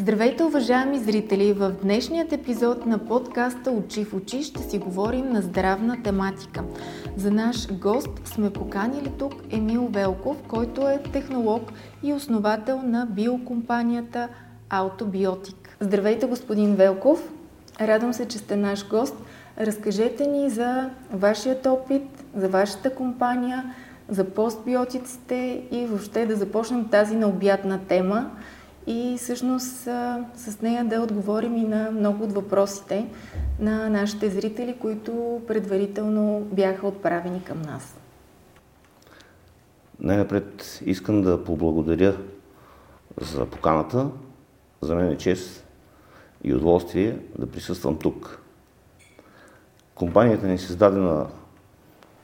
[0.00, 1.52] Здравейте, уважаеми зрители!
[1.52, 6.64] В днешният епизод на подкаста Очи в очи ще си говорим на здравна тематика.
[7.16, 11.72] За наш гост сме поканили тук Емил Велков, който е технолог
[12.02, 14.28] и основател на биокомпанията
[14.70, 15.76] Аутобиотик.
[15.80, 17.32] Здравейте, господин Велков!
[17.80, 19.16] Радвам се, че сте наш гост.
[19.60, 23.74] Разкажете ни за вашият опит, за вашата компания,
[24.08, 28.30] за постбиотиците и въобще да започнем тази необятна тема–
[28.88, 29.76] и всъщност
[30.34, 33.06] с нея да отговорим и на много от въпросите
[33.60, 37.96] на нашите зрители, които предварително бяха отправени към нас.
[40.00, 42.16] Най-напред искам да поблагодаря
[43.20, 44.10] за поканата.
[44.80, 45.66] За мен е чест
[46.44, 48.42] и удоволствие да присъствам тук.
[49.94, 51.26] Компанията ни е създадена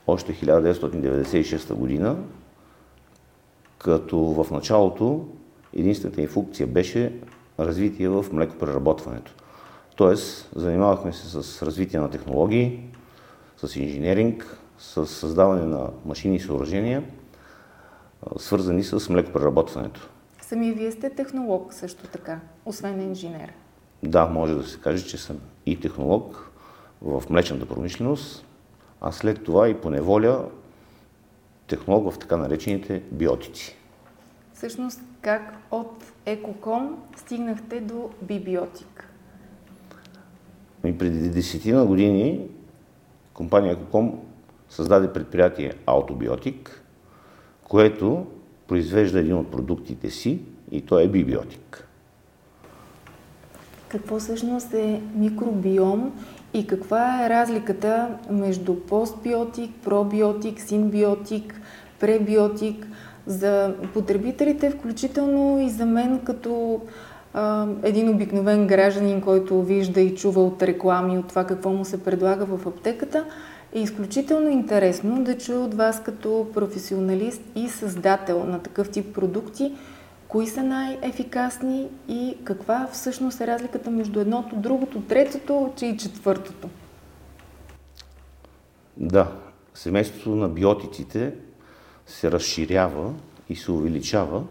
[0.07, 2.17] още 1996 година,
[3.77, 5.27] като в началото
[5.75, 7.19] единствената ни функция беше
[7.59, 9.33] развитие в млекопреработването.
[9.95, 12.89] Тоест, занимавахме се с развитие на технологии,
[13.57, 17.03] с инженеринг, с създаване на машини и съоръжения,
[18.37, 20.09] свързани с млекопреработването.
[20.41, 23.53] Сами вие сте технолог също така, освен инженер.
[24.03, 26.51] Да, може да се каже, че съм и технолог
[27.01, 28.45] в млечната промишленост,
[29.01, 30.45] а след това и по неволя
[31.67, 33.77] технолог в така наречените биотици.
[34.55, 39.09] Всъщност, как от Екоком стигнахте до Бибиотик?
[40.85, 42.47] И преди десетина години
[43.33, 44.19] компания Екоком
[44.69, 46.83] създаде предприятие Аутобиотик,
[47.63, 48.25] което
[48.67, 51.87] произвежда един от продуктите си и то е бибиотик.
[53.87, 61.61] Какво всъщност е микробиом и каква е разликата между постбиотик, пробиотик, синбиотик,
[61.99, 62.87] пребиотик?
[63.27, 66.81] За потребителите, включително и за мен като
[67.33, 72.03] а, един обикновен гражданин, който вижда и чува от реклами, от това какво му се
[72.03, 73.25] предлага в аптеката,
[73.73, 79.73] е изключително интересно да чуя от вас като професионалист и създател на такъв тип продукти,
[80.27, 86.69] кои са най-ефикасни и каква всъщност е разликата между едното, другото, третото, че и четвъртото.
[88.97, 89.31] Да,
[89.73, 91.33] семейството на биотиците
[92.05, 93.13] се разширява
[93.49, 94.43] и се увеличава,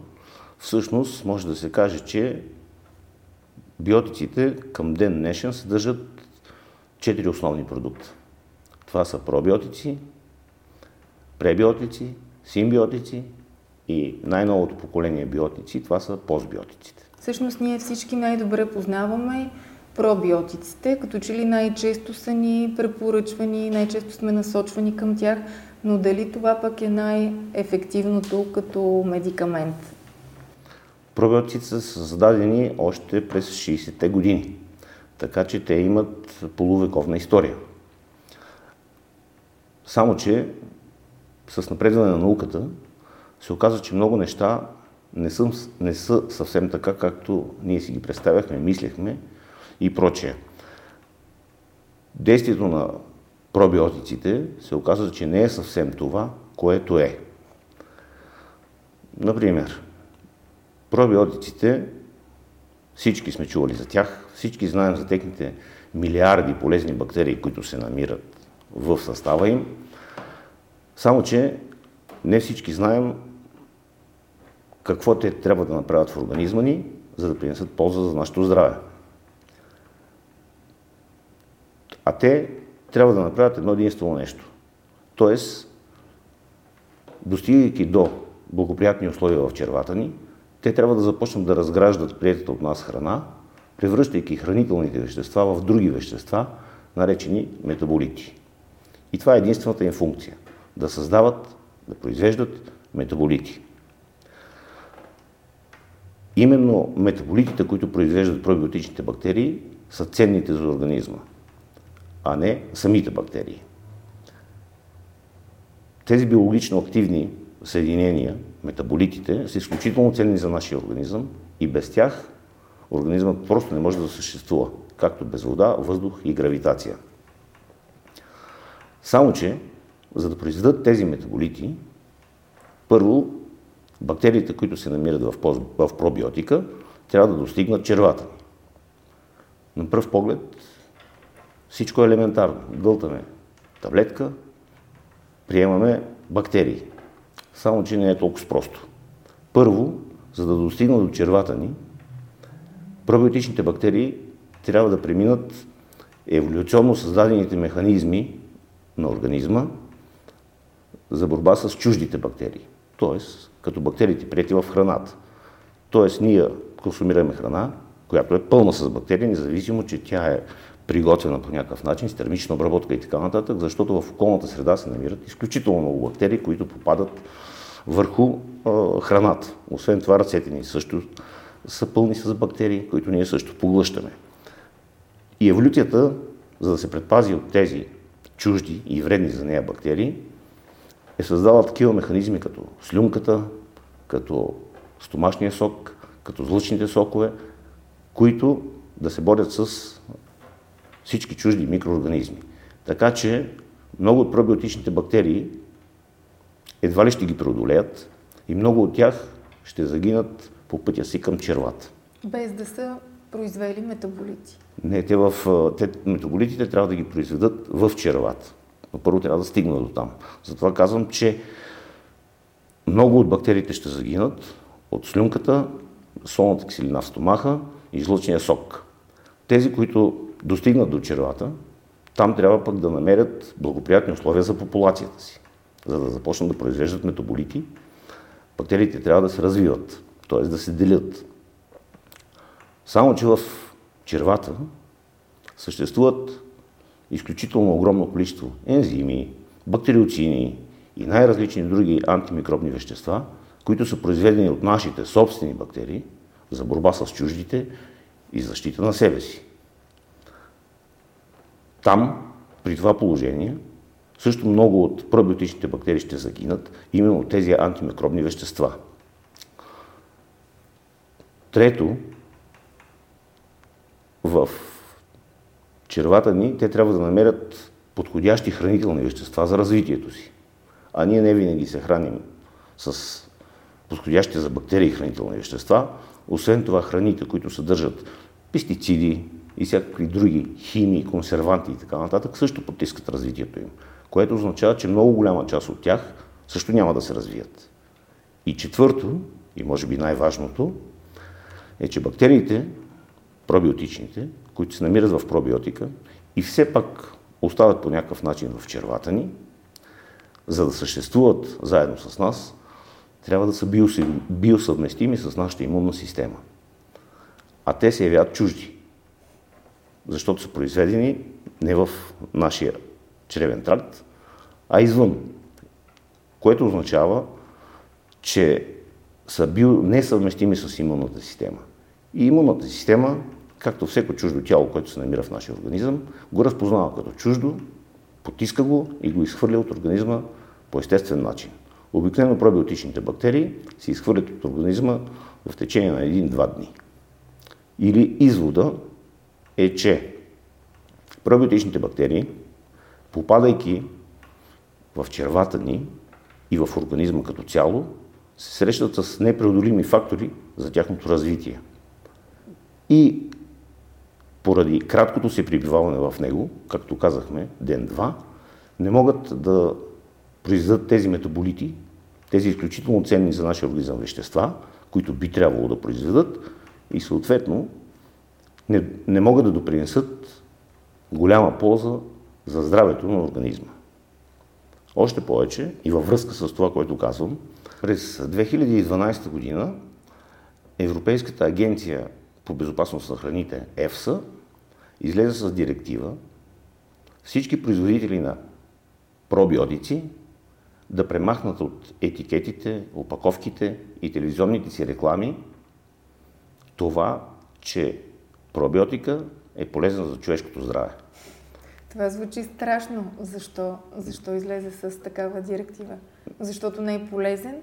[0.59, 2.41] всъщност може да се каже, че
[3.79, 6.27] биотиците към ден днешен съдържат
[6.99, 8.13] четири основни продукта.
[8.85, 9.97] Това са пробиотици,
[11.39, 12.13] пребиотици,
[12.43, 13.23] симбиотици
[13.87, 17.03] и най-новото поколение биотици, това са постбиотиците.
[17.19, 19.49] Всъщност ние всички най-добре познаваме
[19.95, 25.39] пробиотиците, като че ли най-често са ни препоръчвани, най-често сме насочвани към тях,
[25.85, 29.75] но дали това пък е най-ефективното като медикамент?
[31.15, 34.55] Пробиотиците са създадени още през 60-те години,
[35.17, 37.55] така че те имат полувековна история.
[39.85, 40.47] Само, че
[41.47, 42.67] с напредване на науката
[43.41, 44.61] се оказа, че много неща
[45.13, 49.17] не са, не са съвсем така, както ние си ги представяхме, мислехме
[49.79, 50.35] и прочее.
[52.15, 52.89] Действието на
[53.55, 57.19] пробиотиците се оказва, че не е съвсем това, което е.
[59.17, 59.81] Например,
[60.89, 61.85] пробиотиците,
[62.95, 65.53] всички сме чували за тях, всички знаем за техните
[65.93, 69.77] милиарди полезни бактерии, които се намират в състава им,
[70.95, 71.57] само че
[72.25, 73.13] не всички знаем
[74.83, 76.85] какво те трябва да направят в организма ни,
[77.17, 78.75] за да принесат полза за нашето здраве.
[82.05, 82.64] А те
[82.95, 84.45] трябва да направят едно единствено нещо.
[85.15, 85.71] Тоест,
[87.25, 88.09] достигайки до
[88.53, 90.11] благоприятни условия в червата ни,
[90.61, 93.23] те трябва да започнат да разграждат приятата от нас храна,
[93.77, 96.45] превръщайки хранителните вещества в други вещества,
[96.95, 98.35] наречени метаболити.
[99.13, 100.35] И това е единствената им функция–
[100.77, 101.55] да създават,
[101.87, 103.61] да произвеждат метаболити.
[106.35, 109.59] Именно метаболитите, които произвеждат пробиотичните бактерии,
[109.89, 111.17] са ценните за организма–
[112.25, 113.61] а не самите бактерии.
[116.05, 117.29] Тези биологично активни
[117.63, 121.29] съединения, метаболитите, са изключително ценни за нашия организъм
[121.59, 122.29] и без тях
[122.91, 126.97] организмът просто не може да съществува, както без вода, въздух и гравитация.
[129.01, 129.57] Само, че,
[130.15, 131.75] за да произведат тези метаболити,
[132.87, 133.29] първо,
[134.01, 136.63] бактериите, които се намират в, пробиотика,
[137.07, 138.25] трябва да достигнат червата.
[139.75, 140.39] На пръв поглед
[141.69, 142.61] всичко е елементарно.
[142.71, 143.23] Гълтаме
[143.81, 144.31] таблетка,
[145.47, 146.83] приемаме бактерии.
[147.53, 148.87] Само, че не е толкова просто.
[149.53, 149.93] Първо,
[150.33, 151.69] за да достигнат до червата ни,
[153.05, 154.15] Пробиотичните бактерии
[154.65, 155.67] трябва да преминат
[156.27, 158.39] еволюционно създадените механизми
[158.97, 159.65] на организма
[161.11, 162.67] за борба с чуждите бактерии.
[162.97, 165.15] Тоест, като бактериите прияти в храната.
[165.89, 166.47] Тоест, ние
[166.81, 167.71] консумираме храна,
[168.07, 170.41] която е пълна с бактерии, независимо, че тя е
[170.87, 174.89] приготвена по някакъв начин, с термична обработка и така нататък, защото в околната среда се
[174.89, 177.21] намират изключително много бактерии, които попадат
[177.87, 179.53] върху а, храната.
[179.71, 181.01] Освен това, ръцете ни също
[181.67, 184.11] са пълни с бактерии, които ние също поглъщаме.
[185.39, 186.11] И еволюцията,
[186.59, 187.87] за да се предпази от тези
[188.37, 190.15] чужди и вредни за нея бактерии,
[191.17, 193.43] е създала такива механизми като слюнката,
[194.07, 194.53] като
[194.99, 197.31] стомашния сок, като злъчните сокове,
[198.13, 198.61] които
[198.97, 199.94] да се борят с
[201.05, 202.37] всички чужди микроорганизми.
[202.85, 203.49] Така че
[203.99, 205.47] много от пробиотичните бактерии
[206.81, 208.09] едва ли ще ги преодолеят
[208.47, 209.27] и много от тях
[209.63, 211.91] ще загинат по пътя си към червата.
[212.25, 212.95] Без да са
[213.31, 214.57] произвели метаболити.
[214.83, 215.33] Не, те, в,
[215.77, 218.53] те метаболитите трябва да ги произведат в червата.
[218.93, 220.11] Но първо трябва да стигнат до там.
[220.43, 221.41] Затова казвам, че
[222.87, 224.55] много от бактериите ще загинат
[224.91, 225.67] от слюнката,
[226.25, 227.59] солната киселина в стомаха
[227.93, 228.83] и жлъчния сок.
[229.47, 231.51] Тези, които достигнат до червата,
[232.15, 235.39] там трябва пък да намерят благоприятни условия за популацията си.
[235.85, 237.63] За да започнат да произвеждат метаболити,
[238.57, 240.39] бактериите трябва да се развиват, т.е.
[240.39, 241.25] да се делят.
[242.85, 243.39] Само, че в
[244.05, 244.51] червата
[245.57, 246.41] съществуват
[247.11, 249.33] изключително огромно количество ензими,
[249.67, 250.59] бактериоцини
[250.97, 253.25] и най-различни други антимикробни вещества,
[253.65, 256.03] които са произведени от нашите собствени бактерии
[256.51, 257.65] за борба с чуждите
[258.33, 259.45] и защита на себе си.
[261.85, 262.31] Там,
[262.63, 263.57] при това положение,
[264.19, 268.73] също много от пробиотичните бактерии ще загинат именно от тези антимикробни вещества.
[271.51, 271.95] Трето,
[274.23, 274.49] в
[275.87, 280.31] червата ни те трябва да намерят подходящи хранителни вещества за развитието си.
[280.93, 282.19] А ние не винаги се храним
[282.77, 283.21] с
[283.89, 285.87] подходящи за бактерии хранителни вещества.
[286.27, 288.05] Освен това, храните, които съдържат
[288.51, 289.25] пестициди
[289.57, 293.69] и всякакви други химии, консерванти и така нататък, също потискат развитието им.
[294.09, 296.13] Което означава, че много голяма част от тях
[296.47, 297.69] също няма да се развият.
[298.45, 299.19] И четвърто,
[299.55, 300.73] и може би най-важното,
[301.79, 302.65] е, че бактериите,
[303.47, 305.87] пробиотичните, които се намират в пробиотика
[306.35, 307.11] и все пак
[307.41, 309.29] остават по някакъв начин в червата ни,
[310.47, 312.55] за да съществуват заедно с нас,
[313.25, 313.65] трябва да са
[314.29, 316.37] биосъвместими с нашата имунна система.
[317.65, 318.74] А те се явяват чужди,
[320.07, 321.17] защото са произведени
[321.61, 321.89] не в
[322.33, 322.73] нашия
[323.27, 324.05] чревен тракт,
[324.69, 325.17] а извън.
[326.39, 327.23] Което означава,
[328.21, 328.67] че
[329.27, 331.59] са био несъвместими с имунната система.
[332.13, 333.17] И имунната система,
[333.59, 336.03] както всеко чуждо тяло, което се намира в нашия организъм,
[336.33, 337.57] го разпознава като чуждо,
[338.23, 340.21] потиска го и го изхвърля от организма
[340.71, 341.51] по естествен начин.
[341.93, 344.99] Обикновено пробиотичните бактерии се изхвърлят от организма
[345.49, 346.73] в течение на един-два дни.
[347.79, 348.73] Или извода
[349.57, 350.15] е, че
[351.23, 352.27] пробиотичните бактерии,
[353.11, 353.83] попадайки
[354.95, 355.87] в червата ни
[356.51, 357.85] и в организма като цяло,
[358.37, 361.59] се срещат с непреодолими фактори за тяхното развитие.
[362.89, 363.21] И
[364.43, 368.15] поради краткото си прибиваване в него, както казахме, ден-два,
[368.79, 369.75] не могат да
[370.43, 371.73] произведат тези метаболити,
[372.31, 374.53] тези изключително ценни за нашия организъм вещества,
[374.91, 376.39] които би трябвало да произведат
[376.93, 377.67] и съответно
[378.69, 380.43] не, не могат да допринесат
[381.11, 381.99] голяма полза
[382.45, 383.71] за здравето на организма.
[384.95, 387.37] Още повече и във връзка с това, което казвам,
[387.81, 389.73] през 2012 година
[390.79, 392.07] Европейската агенция
[392.45, 394.21] по безопасност на храните ЕФСА
[395.01, 396.13] излезе с директива
[397.23, 398.37] всички производители на
[399.29, 400.03] пробиотици
[400.89, 405.37] да премахнат от етикетите, опаковките и телевизионните си реклами
[406.75, 407.27] това,
[407.59, 408.01] че
[408.55, 409.23] пробиотика
[409.55, 410.89] е полезна за човешкото здраве.
[411.89, 413.11] Това звучи страшно.
[413.19, 415.95] Защо, защо излезе с такава директива?
[416.39, 417.55] Защото не е полезен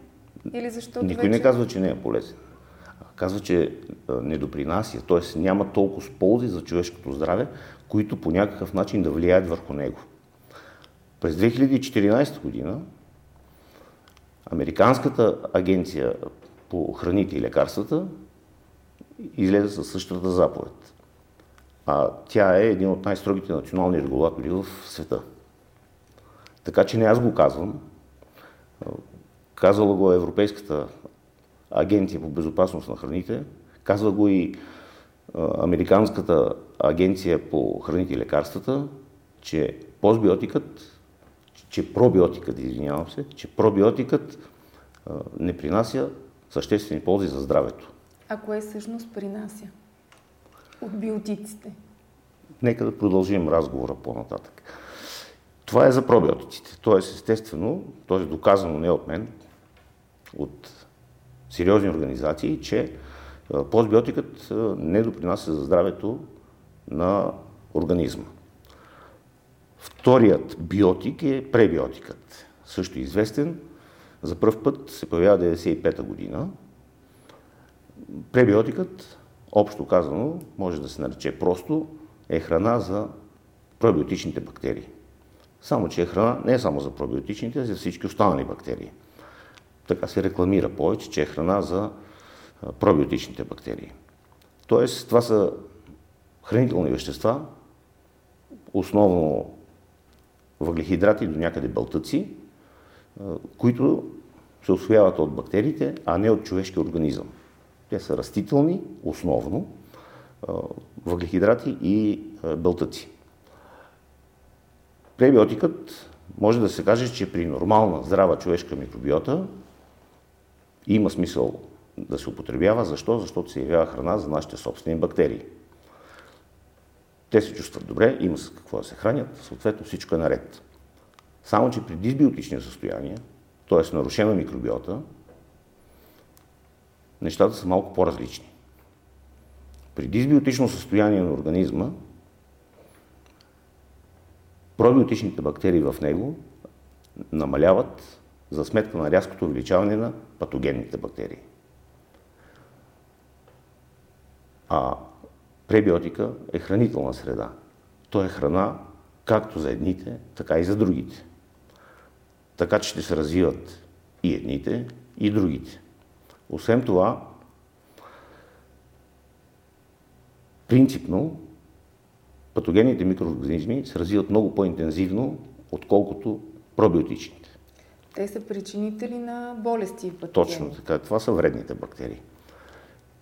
[0.53, 1.39] или защото Никой вече...
[1.39, 2.37] не казва, че не е полезен.
[3.17, 3.79] Казва, че
[4.23, 5.39] не допринася, т.е.
[5.39, 7.47] няма толкова ползи за човешкото здраве,
[7.89, 9.99] които по някакъв начин да влияят върху него.
[11.21, 12.81] През 2014 година
[14.51, 16.15] Американската агенция
[16.69, 18.07] по храните и лекарствата
[19.37, 20.95] излезе със същата заповед.
[21.87, 25.23] А тя е един от най-строгите национални регулатори в света.
[26.64, 27.81] Така че не аз го казвам.
[29.55, 30.87] Казала го Европейската
[31.71, 33.43] агенция по безопасност на храните,
[33.85, 34.55] казва го и
[35.59, 38.87] Американската агенция по храните и лекарствата,
[39.41, 41.00] че постбиотикът,
[41.69, 44.38] че пробиотикът, извинявам се, че пробиотикът
[45.38, 46.09] не принася
[46.50, 47.92] съществени ползи за здравето.
[48.33, 49.67] А кое всъщност принася
[50.81, 51.73] от биотиците?
[52.62, 54.62] Нека да продължим разговора по-нататък.
[55.65, 56.79] Това е за пробиотиците.
[56.81, 59.29] Тоест, естествено, то е доказано не от мен,
[60.37, 60.87] от
[61.51, 62.97] сериозни организации, че
[63.71, 64.49] постбиотикът
[64.79, 66.19] не допринася за здравето
[66.91, 67.33] на
[67.75, 68.25] организма.
[69.79, 72.47] Вторият биотик е пребиотикът.
[72.65, 73.61] Също известен.
[74.23, 76.49] За първ път се появява 95-та година.
[78.33, 79.19] Пребиотикът,
[79.53, 81.87] общо казано, може да се нарече просто,
[82.29, 83.09] е храна за
[83.79, 84.89] пробиотичните бактерии.
[85.61, 88.91] Само, че е храна не е само за пробиотичните, а за всички останали бактерии.
[89.89, 91.91] Така се рекламира повече, че е храна за
[92.81, 93.93] пробиотичните бактерии.
[94.67, 95.53] Тоест, това са
[96.45, 97.45] хранителни вещества,
[98.75, 99.51] основно
[100.61, 102.29] въглехидрати до някъде бълтъци,
[103.59, 104.11] които
[104.65, 107.29] се освояват от бактериите, а не от човешки организъм.
[107.93, 109.67] Те са растителни, основно,
[111.05, 112.21] въглехидрати и
[112.57, 113.09] белтъци.
[115.17, 119.47] Пребиотикът може да се каже, че при нормална, здрава човешка микробиота
[120.87, 121.61] има смисъл
[121.99, 122.85] да се употребява.
[122.85, 123.19] Защо?
[123.19, 125.45] Защото се явява храна за нашите собствени бактерии.
[127.31, 130.63] Те се чувстват добре, има с какво да се хранят, съответно всичко е наред.
[131.45, 133.19] Само, че при дисбиотични състояния,
[133.69, 133.97] т.е.
[133.97, 135.01] нарушена микробиота,
[137.23, 138.52] нещата са малко по-различни.
[139.95, 141.91] При дисбиотично състояние на организма,
[144.76, 146.37] пробиотичните бактерии в него
[147.33, 151.38] намаляват за сметка на рязкото увеличаване на патогенните бактерии.
[154.69, 154.97] А
[155.67, 157.52] пребиотика е хранителна среда.
[158.11, 158.79] То е храна
[159.25, 161.25] както за едните, така и за другите.
[162.57, 163.83] Така че ще се развиват
[164.23, 164.87] и едните,
[165.19, 165.82] и другите.
[166.53, 167.29] Освен това,
[170.69, 171.41] принципно,
[172.55, 175.39] патогенните микроорганизми се развиват много по-интензивно,
[175.73, 176.41] отколкото
[176.77, 177.51] пробиотичните.
[178.15, 180.59] Те са причинители на болести и патогени.
[180.59, 180.99] Точно така.
[180.99, 182.21] Това са вредните бактерии.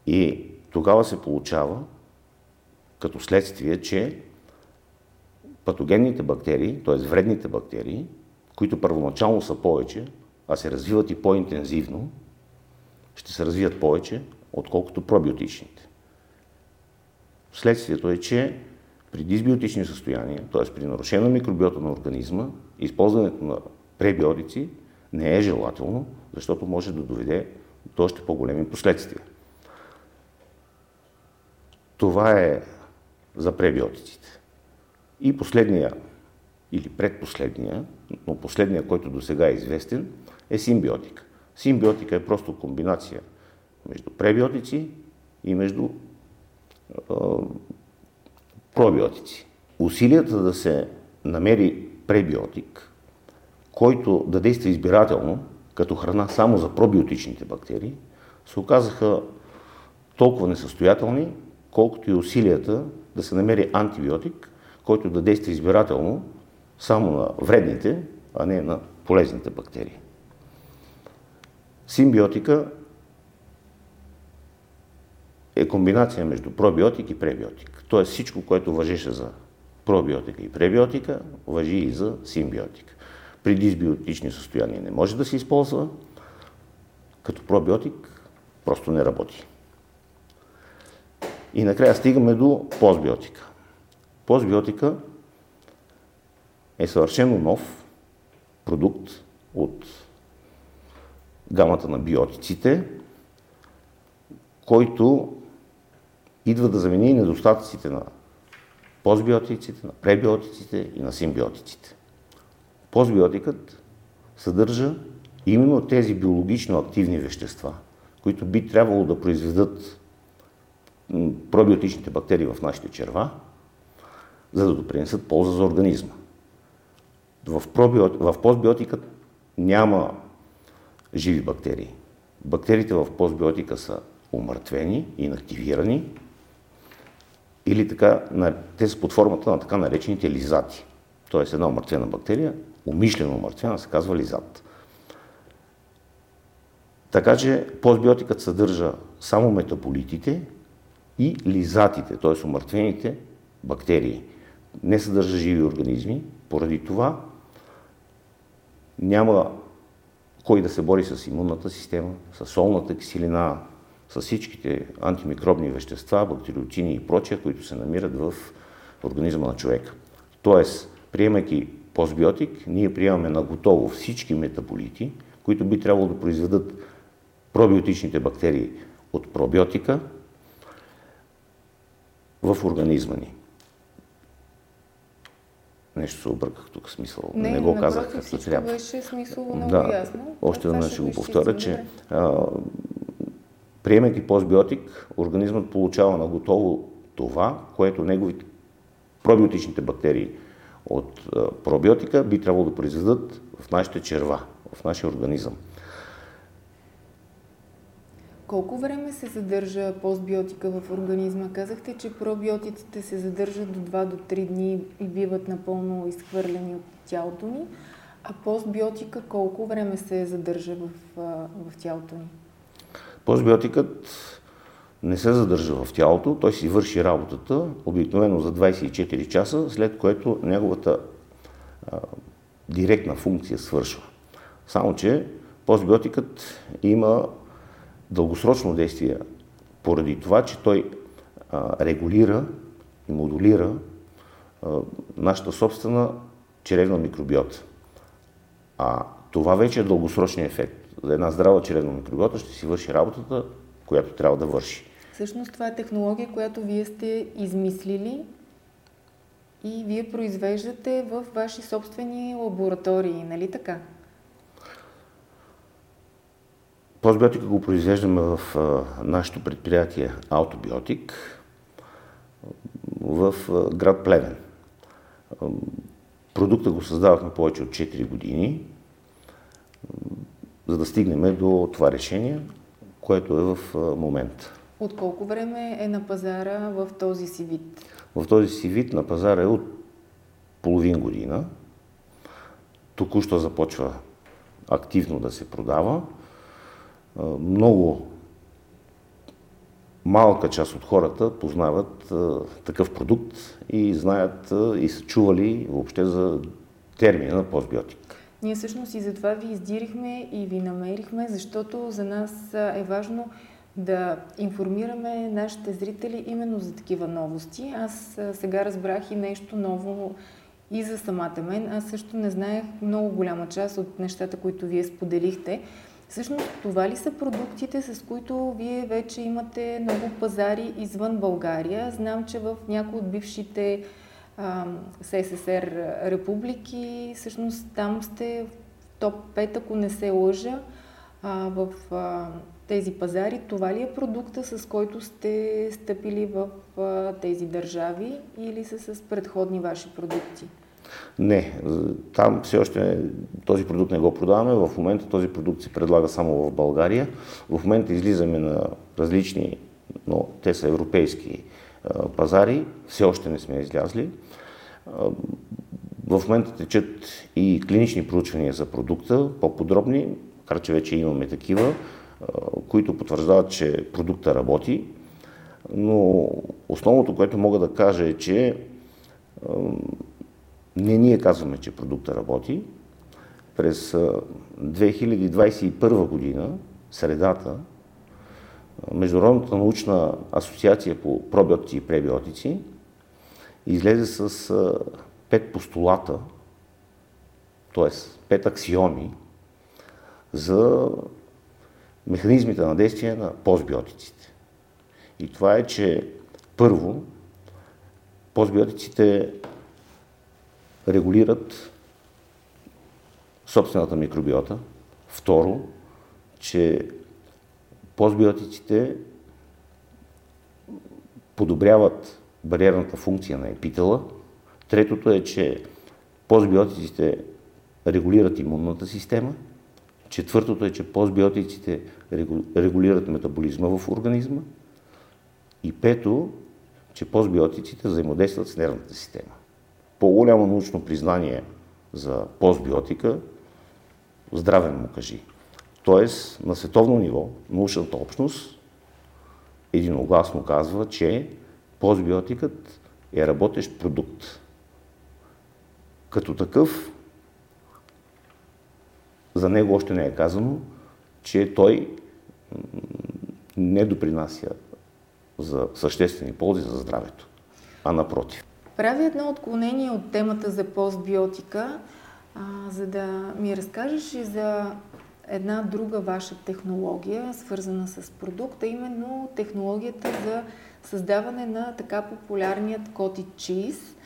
[0.07, 1.83] И тогава се получава
[2.99, 4.23] като следствие, че
[5.65, 6.97] патогенните бактерии, т.е.
[6.97, 8.07] вредните бактерии,
[8.57, 10.07] които първоначално са повече,
[10.49, 12.11] а се развиват и по-интензивно,
[13.21, 14.23] ще се развият повече,
[14.53, 15.89] отколкото пробиотичните.
[17.53, 18.59] Следствието е, че
[19.13, 20.75] при дисбиотични състояния, т.е.
[20.75, 22.49] при нарушена микробиота на организма,
[22.79, 23.59] използването на
[23.99, 24.69] пребиотици
[25.13, 27.49] не е желателно, защото може да доведе
[27.97, 29.21] до още по-големи последствия.
[31.97, 32.63] Това е
[33.37, 34.29] за пребиотиците.
[35.21, 35.93] И последния,
[36.73, 37.85] или предпоследния,
[38.27, 40.13] но последния, който до сега е известен,
[40.51, 41.25] е симбиотика.
[41.61, 43.21] Симбиотика е просто комбинация
[43.89, 44.89] между пребиотици
[45.45, 47.15] и между е,
[48.75, 49.47] пробиотици.
[49.79, 50.89] Усилията да се
[51.25, 52.91] намери пребиотик,
[53.73, 55.39] който да действа избирателно,
[55.75, 57.95] като храна само за пробиотичните бактерии,
[58.47, 59.23] се оказаха
[60.17, 61.29] толкова несъстоятелни,
[61.71, 62.85] колкото и усилията
[63.17, 64.51] да се намери антибиотик,
[64.85, 66.23] който да действа избирателно
[66.79, 68.03] само на вредните,
[68.35, 69.99] а не на полезните бактерии.
[71.91, 72.71] Симбиотика
[75.57, 77.85] е комбинация между пробиотик и пребиотик.
[77.89, 79.31] Тоест всичко, което въжеше за
[79.85, 82.95] пробиотика и пребиотика, въжи и за симбиотика.
[83.43, 85.89] При дисбиотични състояния не може да се използва,
[87.23, 88.23] като пробиотик
[88.65, 89.47] просто не работи.
[91.55, 93.51] И накрая стигаме до постбиотика.
[94.27, 94.97] Постбиотика
[96.79, 97.85] е съвършено нов
[98.65, 99.11] продукт
[99.55, 99.87] от
[101.53, 102.85] гамата на биотиците,
[104.67, 105.37] който
[106.47, 108.03] идва да замени недостатъците на
[109.03, 111.97] постбиотиците, на пребиотиците и на симбиотиците.
[112.91, 113.83] Постбиотикът
[114.37, 114.95] съдържа
[115.47, 117.75] именно тези биологично активни вещества,
[118.23, 120.01] които би трябвало да произведат
[121.51, 123.31] пробиотичните бактерии в нашите черва,
[124.53, 126.15] за да допринесат полза за организма.
[127.47, 128.17] В, пробиот...
[128.21, 128.99] в постбиотика
[129.59, 130.15] няма
[131.15, 131.95] живи бактерии.
[132.45, 134.01] Бактериите в постбиотика са
[134.33, 136.05] умъртвени, инактивирани
[137.67, 138.25] или така,
[138.77, 140.85] те са под формата на така наречените лизати.
[141.31, 142.55] Тоест една умъртвена бактерия,
[142.87, 144.65] умишлено умъртвена, се казва лизат.
[147.11, 150.43] Така че постбиотикът съдържа само метаболитите,
[151.21, 152.47] и лизатите, т.е.
[152.47, 153.17] умъртвените
[153.65, 154.23] бактерии.
[154.83, 157.21] Не съдържа живи организми, поради това
[158.99, 159.53] няма
[160.45, 163.59] кой да се бори с имунната система, с солната киселина,
[164.09, 168.35] с всичките антимикробни вещества, бактериотини и прочия, които се намират в
[169.05, 169.93] организма на човека.
[170.43, 176.73] Тоест, приемайки постбиотик, ние приемаме на готово всички метаболити, които би трябвало да произведат
[177.53, 178.71] пробиотичните бактерии
[179.13, 180.01] от пробиотика
[182.43, 183.35] в организма ни.
[185.97, 187.31] Нещо се обърках тук смисъл.
[187.35, 188.73] Не, не го казах както трябва.
[188.73, 190.37] беше смисъл много да, ясно.
[190.43, 192.47] Още веднъж ще го повторя, че а,
[193.83, 198.45] приемайки постбиотик, организмът получава на готово това, което неговите
[199.23, 200.31] пробиотичните бактерии
[200.87, 201.31] от
[201.65, 204.41] пробиотика би трябвало да произведат в нашите черва,
[204.75, 205.57] в нашия организъм.
[208.51, 211.49] Колко време се задържа постбиотика в организма?
[211.53, 216.83] Казахте, че пробиотиците се задържат до 2 до 3 дни и биват напълно изхвърлени от
[217.07, 217.67] тялото ни.
[218.25, 220.89] А постбиотика колко време се задържа в,
[221.71, 222.29] в тялото ни?
[223.25, 224.07] Постбиотикът
[225.03, 230.39] не се задържа в тялото, той си върши работата обикновено за 24 часа, след което
[230.43, 230.99] неговата
[231.93, 231.99] а,
[232.69, 234.03] директна функция свършва.
[234.67, 235.27] Само, че
[235.67, 236.43] постбиотикът
[236.83, 237.29] има
[238.11, 239.17] дългосрочно действие
[239.83, 240.91] поради това, че той
[241.51, 242.45] а, регулира
[243.09, 243.75] и модулира
[244.63, 244.79] а,
[245.17, 246.11] нашата собствена
[246.65, 247.65] черевна микробиота.
[248.79, 250.87] А това вече е дългосрочният ефект.
[251.03, 253.45] За една здрава черевна микробиота ще си върши работата,
[253.87, 254.85] която трябва да върши.
[255.13, 258.23] Всъщност това е технология, която вие сте измислили
[259.65, 263.79] и вие произвеждате в ваши собствени лаборатории, нали така?
[267.01, 268.41] Постбиотика го произвеждаме в
[269.05, 271.15] нашето предприятие Аутобиотик
[273.01, 273.35] в
[273.75, 274.37] град Плевен.
[276.35, 278.67] Продукта го създавахме повече от 4 години,
[280.69, 282.41] за да стигнем до това решение,
[283.01, 283.59] което е в
[283.97, 284.53] момента.
[284.81, 287.85] От колко време е на пазара в този си вид?
[288.17, 289.63] В този си вид на пазара е от
[290.63, 291.45] половин година.
[292.95, 293.95] Току-що започва
[294.71, 296.03] активно да се продава
[297.41, 298.07] много
[300.05, 302.13] малка част от хората познават
[302.65, 303.37] такъв продукт
[303.69, 306.41] и знаят и са чували въобще за
[306.99, 307.99] термина постбиотик.
[308.43, 313.31] Ние всъщност и затова ви издирихме и ви намерихме, защото за нас е важно
[313.77, 317.75] да информираме нашите зрители именно за такива новости.
[317.77, 320.15] Аз сега разбрах и нещо ново
[320.71, 321.73] и за самата мен.
[321.73, 325.63] Аз също не знаех много голяма част от нещата, които вие споделихте.
[326.11, 331.91] Всъщност това ли са продуктите, с които вие вече имате много пазари извън България?
[331.91, 333.85] Знам, че в някои от бившите
[334.37, 334.67] а,
[335.03, 338.57] СССР републики, всъщност там сте в
[338.99, 340.59] топ 5, ако не се лъжа,
[341.23, 342.29] а, в а,
[342.67, 343.41] тези пазари.
[343.49, 346.49] Това ли е продукта, с който сте стъпили в
[346.81, 350.45] а, тези държави или са с предходни ваши продукти?
[351.19, 351.61] Не,
[352.15, 352.99] там все още
[353.45, 354.55] този продукт не го продаваме.
[354.55, 357.09] В момента този продукт се предлага само в България.
[357.51, 358.67] В момента излизаме на
[358.99, 359.59] различни,
[360.07, 361.43] но те са европейски
[362.17, 362.65] пазари.
[362.87, 364.11] Все още не сме излязли.
[366.07, 366.89] В момента течат
[367.37, 371.75] и клинични проучвания за продукта, по-подробни, макар че вече имаме такива,
[372.69, 374.85] които потвърждават, че продукта работи.
[375.75, 376.29] Но
[376.69, 378.57] основното, което мога да кажа е, че
[380.81, 382.63] не ние казваме, че продукта работи.
[383.57, 386.51] През 2021 година,
[386.91, 387.57] средата,
[388.95, 392.61] Международната научна асоциация по пробиотици и пребиотици
[393.67, 394.53] излезе с
[395.31, 396.19] пет постулата,
[397.75, 397.89] т.е.
[398.29, 399.11] пет аксиоми
[400.33, 400.89] за
[402.07, 404.33] механизмите на действие на постбиотиците.
[405.19, 406.09] И това е, че
[406.57, 407.03] първо,
[408.35, 409.33] постбиотиците
[410.93, 411.71] регулират
[413.47, 414.59] собствената микробиота.
[415.09, 415.61] Второ,
[416.39, 416.89] че
[417.97, 418.97] постбиотиците
[421.37, 424.03] подобряват бариерната функция на епитела.
[424.69, 425.65] Третото е, че
[426.29, 427.19] постбиотиците
[427.87, 429.35] регулират имунната система.
[430.09, 431.81] Четвъртото е, че постбиотиците
[432.57, 434.41] регулират метаболизма в организма.
[435.63, 436.33] И пето,
[436.95, 439.40] че постбиотиците взаимодействат с нервната система
[440.01, 441.43] по-голямо научно признание
[441.93, 443.19] за постбиотика,
[444.33, 445.23] здравен му кажи.
[445.83, 448.59] Тоест, на световно ниво, научната общност
[449.73, 451.31] единогласно казва, че
[451.79, 452.81] постбиотикът
[453.13, 454.25] е работещ продукт.
[456.11, 456.93] Като такъв,
[459.35, 460.59] за него още не е казано,
[461.23, 461.97] че той
[463.57, 464.51] не допринася
[465.39, 467.29] за съществени ползи за здравето,
[467.85, 468.45] а напротив.
[468.81, 471.79] Правя едно отклонение от темата за постбиотика,
[472.35, 472.41] а,
[472.71, 473.07] за да
[473.39, 474.73] ми разкажеш и за
[475.29, 480.43] една друга ваша технология, свързана с продукта, именно технологията за
[480.83, 483.97] създаване на така популярният коти чиз,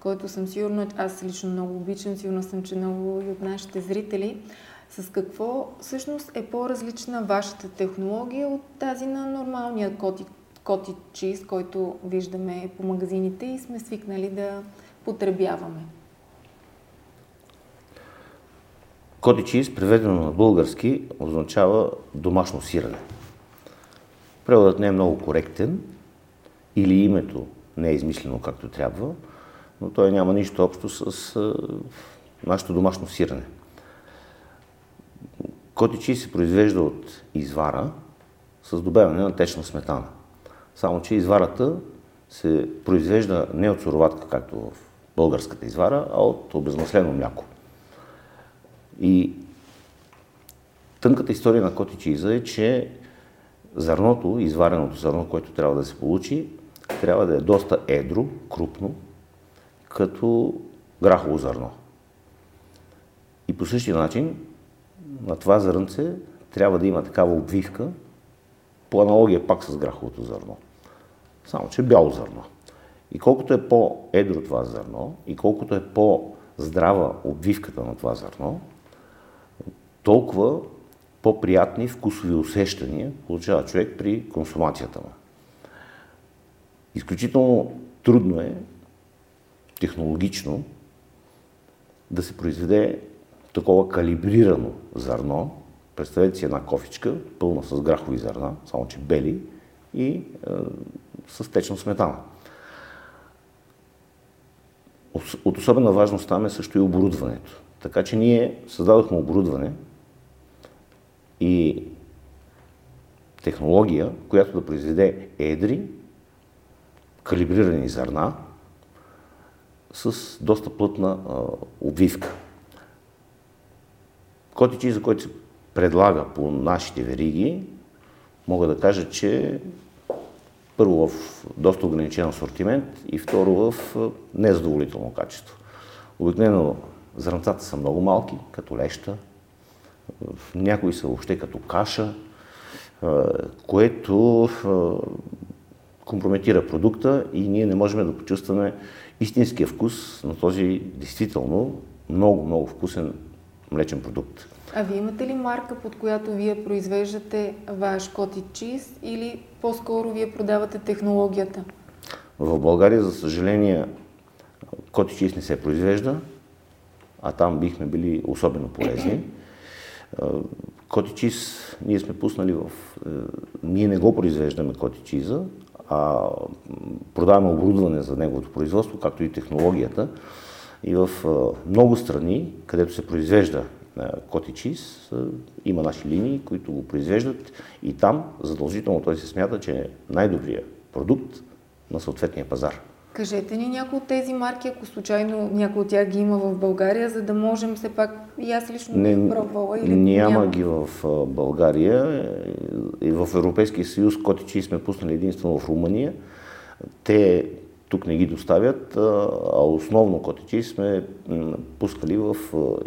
[0.00, 4.42] който съм сигурна, аз лично много обичам, сигурна съм, че много и от нашите зрители.
[4.90, 10.24] С какво всъщност е по-различна вашата технология от тази на нормалния коти,
[10.64, 14.62] коти чиз, който виждаме по магазините и сме свикнали да
[15.04, 15.86] потребяваме?
[19.20, 22.98] Коти чиз, преведено на български, означава домашно сирене.
[24.46, 25.80] Преводът не е много коректен
[26.76, 27.46] или името
[27.76, 29.14] не е измислено както трябва,
[29.80, 31.36] но той няма нищо общо с
[32.46, 33.44] нашето домашно сирене.
[35.74, 37.92] Котичи се произвежда от извара
[38.62, 40.06] с добавяне на течна сметана.
[40.74, 41.76] Само, че изварата
[42.28, 44.72] се произвежда не от суроватка, както в
[45.16, 47.44] българската извара, а от обезмаслено мляко.
[49.00, 49.32] И
[51.00, 52.90] тънката история на котичиза е, че
[53.76, 56.48] зърното, извареното зърно, което трябва да се получи,
[57.00, 58.94] трябва да е доста едро, крупно,
[59.88, 60.54] като
[61.02, 61.70] грахово зърно.
[63.48, 64.36] И по същия начин
[65.26, 66.12] на това зърнце
[66.50, 67.88] трябва да има такава обвивка,
[68.90, 70.56] по аналогия пак с граховото зърно.
[71.46, 72.44] Само, че бяло зърно.
[73.12, 78.60] И колкото е по-едро това зърно, и колкото е по-здрава обвивката на това зърно,
[80.02, 80.60] толкова
[81.22, 85.10] по-приятни вкусови усещания получава човек при консумацията му.
[86.94, 88.54] Изключително трудно е
[89.80, 90.64] технологично
[92.10, 93.00] да се произведе
[93.52, 95.62] такова калибрирано зърно.
[95.96, 99.40] Представете си една кофичка, пълна с грахови зърна, само че бели
[99.94, 100.22] и е,
[101.28, 102.16] с течна сметана.
[105.44, 107.60] От особена важност там е също и оборудването.
[107.80, 109.72] Така че ние създадохме оборудване
[111.40, 111.84] и
[113.42, 115.82] технология, която да произведе едри,
[117.22, 118.32] калибрирани зърна
[119.92, 121.42] с доста плътна а,
[121.80, 122.34] обвивка.
[124.54, 125.30] Котичи, за който се
[125.74, 127.62] предлага по нашите вериги,
[128.48, 129.60] мога да кажа, че
[130.76, 133.96] първо в доста ограничен асортимент и второ в
[134.34, 135.56] незадоволително качество.
[136.18, 136.76] Обикновено
[137.16, 139.16] зърнцата са много малки, като леща,
[140.54, 142.14] някои са въобще като каша,
[143.66, 144.48] което
[146.04, 148.74] компрометира продукта и ние не можем да почувстваме
[149.20, 153.14] истинския вкус на този действително много, много вкусен
[153.70, 154.46] млечен продукт.
[154.74, 160.32] А вие имате ли марка, под която вие произвеждате ваш коти чиз или по-скоро вие
[160.32, 161.64] продавате технологията?
[162.38, 163.84] В България, за съжаление,
[164.92, 166.20] коти чиз не се произвежда,
[167.22, 169.24] а там бихме били особено полезни.
[170.88, 172.70] Коти чиз ние сме пуснали в...
[173.06, 173.10] Е,
[173.62, 175.42] ние не го произвеждаме коти чиза,
[175.88, 176.28] а
[177.14, 180.08] продаваме оборудване за неговото производство, както и технологията.
[180.82, 181.10] И в
[181.66, 183.64] много страни, където се произвежда
[184.30, 185.10] коти чиз,
[185.64, 187.52] има наши линии, които го произвеждат
[187.82, 191.36] и там задължително той се смята, че е най-добрият продукт
[191.90, 192.80] на съответния пазар.
[193.12, 197.10] Кажете ни някои от тези марки, ако случайно някой от тях ги има в България,
[197.10, 200.64] за да можем все пак и аз лично не, да пробвала или няма, няма ги
[200.64, 200.88] в
[201.26, 202.30] България
[203.00, 206.12] и в Европейския съюз котичи сме пуснали единствено в Румъния.
[207.04, 207.50] Те
[207.94, 211.06] тук не ги доставят, а основно котичи сме
[211.78, 212.36] пускали в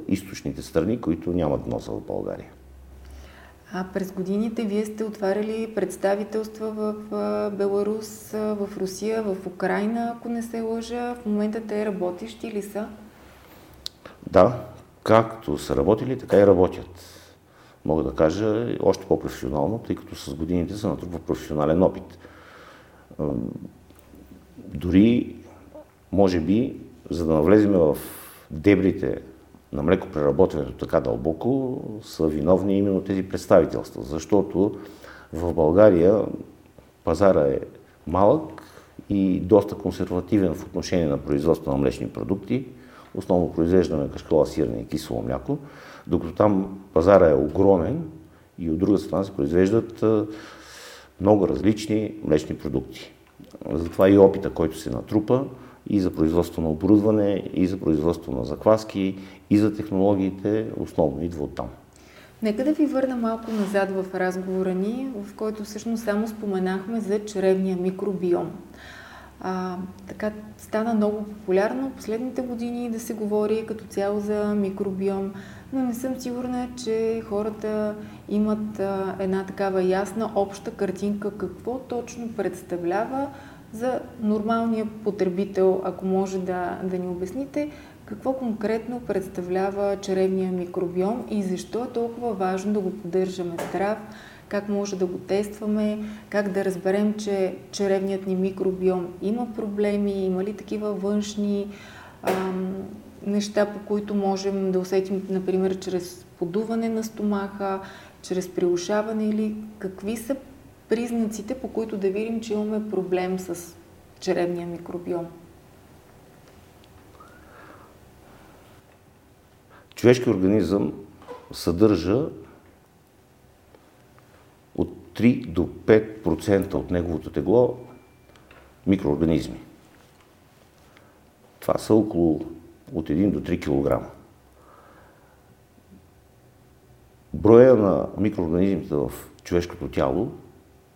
[0.08, 2.50] източните страни, които нямат носа в България.
[3.74, 6.96] А през годините вие сте отваряли представителства в
[7.58, 11.16] Беларус, в Русия, в Украина, ако не се лъжа.
[11.16, 12.88] В момента те работещи ли са?
[14.32, 14.60] Да,
[15.04, 17.24] както са работили, така и работят.
[17.86, 22.18] Мога да кажа още по-професионално, тъй като с годините се натрупва професионален опит.
[24.74, 25.36] Дори,
[26.12, 26.76] може би,
[27.10, 27.98] за да навлезем в
[28.52, 29.22] дебрите
[29.74, 34.04] на млекопреработването така дълбоко, са виновни именно тези представителства.
[34.04, 34.76] Защото
[35.34, 36.22] в България
[37.04, 37.60] пазара е
[38.08, 38.62] малък
[39.10, 42.66] и доста консервативен в отношение на производство на млечни продукти.
[43.16, 45.58] Основно произвеждаме кашкала, сирене и кисело мляко,
[46.08, 48.10] докато там пазара е огромен
[48.60, 50.04] и от друга страна се произвеждат
[51.22, 53.14] много различни млечни продукти.
[53.72, 55.46] Затова и опита, който се натрупа,
[55.90, 59.18] и за производство на оборудване, и за производство на закваски,
[59.50, 61.68] и за технологиите, основно идва от там.
[62.44, 67.26] Нека да ви върна малко назад в разговора ни, в който всъщност само споменахме за
[67.26, 68.52] чревния микробиом.
[69.42, 75.34] А, така стана много популярно последните години да се говори като цяло за микробиом,
[75.74, 77.96] но не съм сигурна, че хората
[78.30, 78.80] имат
[79.20, 83.28] една такава ясна обща картинка какво точно представлява
[83.72, 87.72] за нормалния потребител, ако може да, да ни обясните,
[88.06, 93.98] какво конкретно представлява черевния микробиом и защо е толкова важно да го поддържаме здрав,
[94.50, 96.00] как може да го тестваме,
[96.30, 101.68] как да разберем, че черевният ни микробиом има проблеми, има ли такива външни
[102.24, 102.74] ам,
[103.26, 107.82] неща, по които можем да усетим, например, чрез подуване на стомаха,
[108.22, 110.36] чрез прилушаване или какви са
[110.90, 113.76] признаците, по които да видим, че имаме проблем с
[114.20, 115.28] черевния микробиом?
[119.96, 120.94] Човешки организъм
[121.52, 122.26] съдържа
[124.76, 127.78] от 3 до 5% от неговото тегло
[128.88, 129.60] микроорганизми.
[131.60, 132.57] Това са около
[132.94, 134.10] от 1 до 3 кг.
[137.34, 139.12] Броя на микроорганизмите в
[139.44, 140.32] човешкото тяло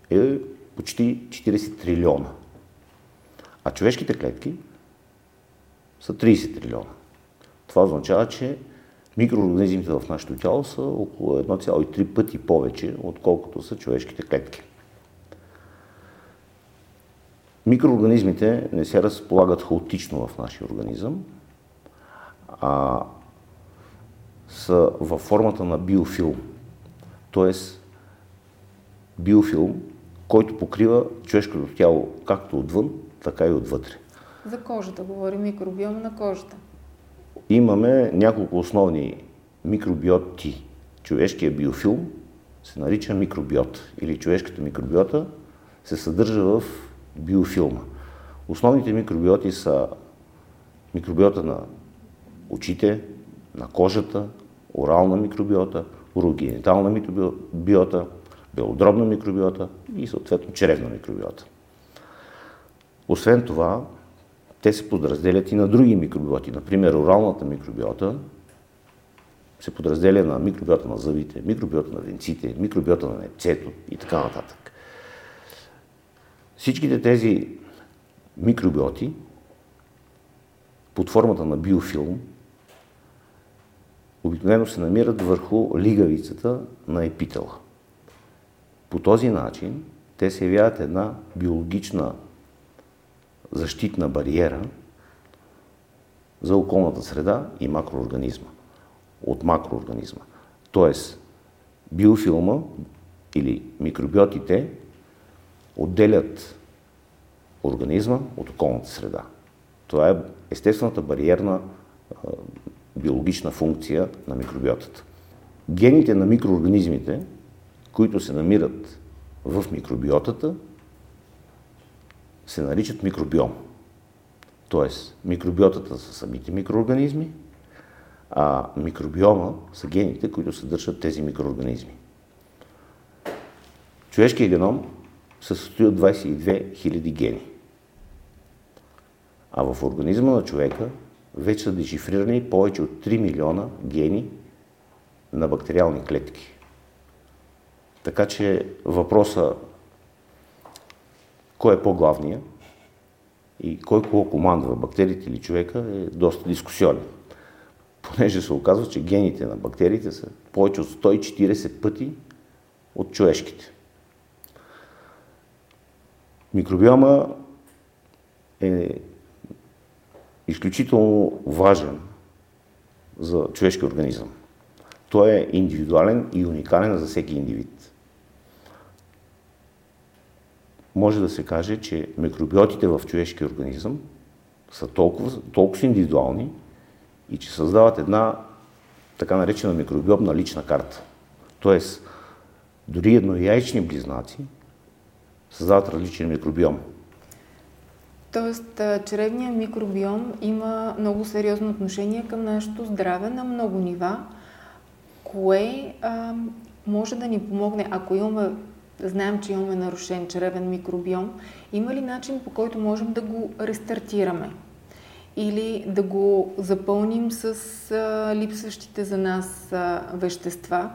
[0.09, 0.39] е
[0.75, 2.29] почти 40 трилиона.
[3.63, 4.53] А човешките клетки
[5.99, 6.89] са 30 трилиона.
[7.67, 8.57] Това означава, че
[9.17, 14.61] микроорганизмите в нашето тяло са около 1,3 пъти повече, отколкото са човешките клетки.
[17.65, 21.23] Микроорганизмите не се разполагат хаотично в нашия организъм,
[22.61, 23.03] а
[24.47, 26.35] са във формата на биофилм.
[27.31, 27.83] Тоест,
[29.19, 29.81] биофилм,
[30.27, 32.89] който покрива човешкото тяло както отвън,
[33.23, 33.91] така и отвътре.
[34.45, 36.55] За кожата говорим, микробиома на кожата.
[37.49, 39.23] Имаме няколко основни
[39.65, 40.65] микробиоти.
[41.03, 42.07] Човешкият биофилм
[42.63, 45.25] се нарича микробиот или човешката микробиота
[45.83, 46.63] се съдържа в
[47.15, 47.81] биофилма.
[48.47, 49.87] Основните микробиоти са
[50.93, 51.59] микробиота на
[52.51, 53.01] очите,
[53.55, 54.27] на кожата,
[54.73, 55.85] орална микробиота,
[56.15, 58.05] урогенитална микробиота,
[58.53, 61.45] белодробна микробиота и съответно черевна микробиота.
[63.07, 63.85] Освен това,
[64.61, 66.51] те се подразделят и на други микробиоти.
[66.51, 68.15] Например, оралната микробиота
[69.59, 74.71] се подразделя на микробиота на зъбите, микробиота на венците, микробиота на непцето и така нататък.
[76.55, 77.49] Всичките тези
[78.37, 79.13] микробиоти
[80.93, 82.19] под формата на биофилм
[84.23, 87.57] обикновено се намират върху лигавицата на епитела.
[88.89, 89.83] По този начин
[90.17, 92.13] те се явяват една биологична
[93.51, 94.61] защитна бариера
[96.41, 98.47] за околната среда и макроорганизма.
[99.25, 100.21] От макроорганизма.
[100.71, 101.19] Тоест,
[101.91, 102.57] биофилма
[103.35, 104.69] или микробиотите
[105.77, 106.55] отделят
[107.63, 109.23] организма от околната среда.
[109.87, 110.17] Това е
[110.51, 111.59] естествената бариерна
[112.95, 115.03] биологична функция на микробиотата.
[115.69, 117.25] Гените на микроорганизмите,
[117.91, 118.99] които се намират
[119.45, 120.55] в микробиотата,
[122.45, 123.53] се наричат микробиом.
[124.69, 127.31] Тоест, микробиотата са самите микроорганизми,
[128.29, 131.93] а микробиома са гените, които съдържат тези микроорганизми.
[134.11, 134.91] Човешкият геном
[135.41, 137.41] се състои от 22 000 гени.
[139.51, 140.89] А в организма на човека
[141.35, 144.29] вече са дешифрирани повече от 3 милиона гени
[145.33, 146.51] на бактериални клетки.
[148.03, 149.53] Така че въпроса
[151.57, 152.39] кой е по-главния
[153.59, 157.03] и кой кого командва, бактериите или човека, е доста дискусионен.
[158.01, 162.11] Понеже се оказва, че гените на бактериите са повече от 140 пъти
[162.95, 163.71] от човешките.
[166.53, 167.27] Микробиома
[168.61, 169.01] е
[170.51, 171.99] изключително важен
[173.19, 174.29] за човешки организъм.
[175.09, 177.91] Той е индивидуален и уникален за всеки индивид.
[180.95, 183.99] Може да се каже, че микробиотите в човешкия организъм
[184.71, 186.49] са толкова, толкова индивидуални
[187.29, 188.35] и че създават една
[189.17, 191.01] така наречена микробиомна лична карта.
[191.59, 192.03] Тоест,
[192.87, 194.37] дори еднояйчни близнаци
[195.51, 196.79] създават различен микробиом.
[198.31, 204.17] Тоест, чревният микробиом има много сериозно отношение към нашето здраве на много нива.
[205.23, 206.33] Кое а,
[206.87, 208.49] може да ни помогне, ако имаме
[209.03, 211.31] знаем, че имаме нарушен чревен микробиом,
[211.73, 214.49] има ли начин по който можем да го рестартираме?
[215.35, 217.45] Или да го запълним с
[217.91, 220.89] а, липсващите за нас а, вещества?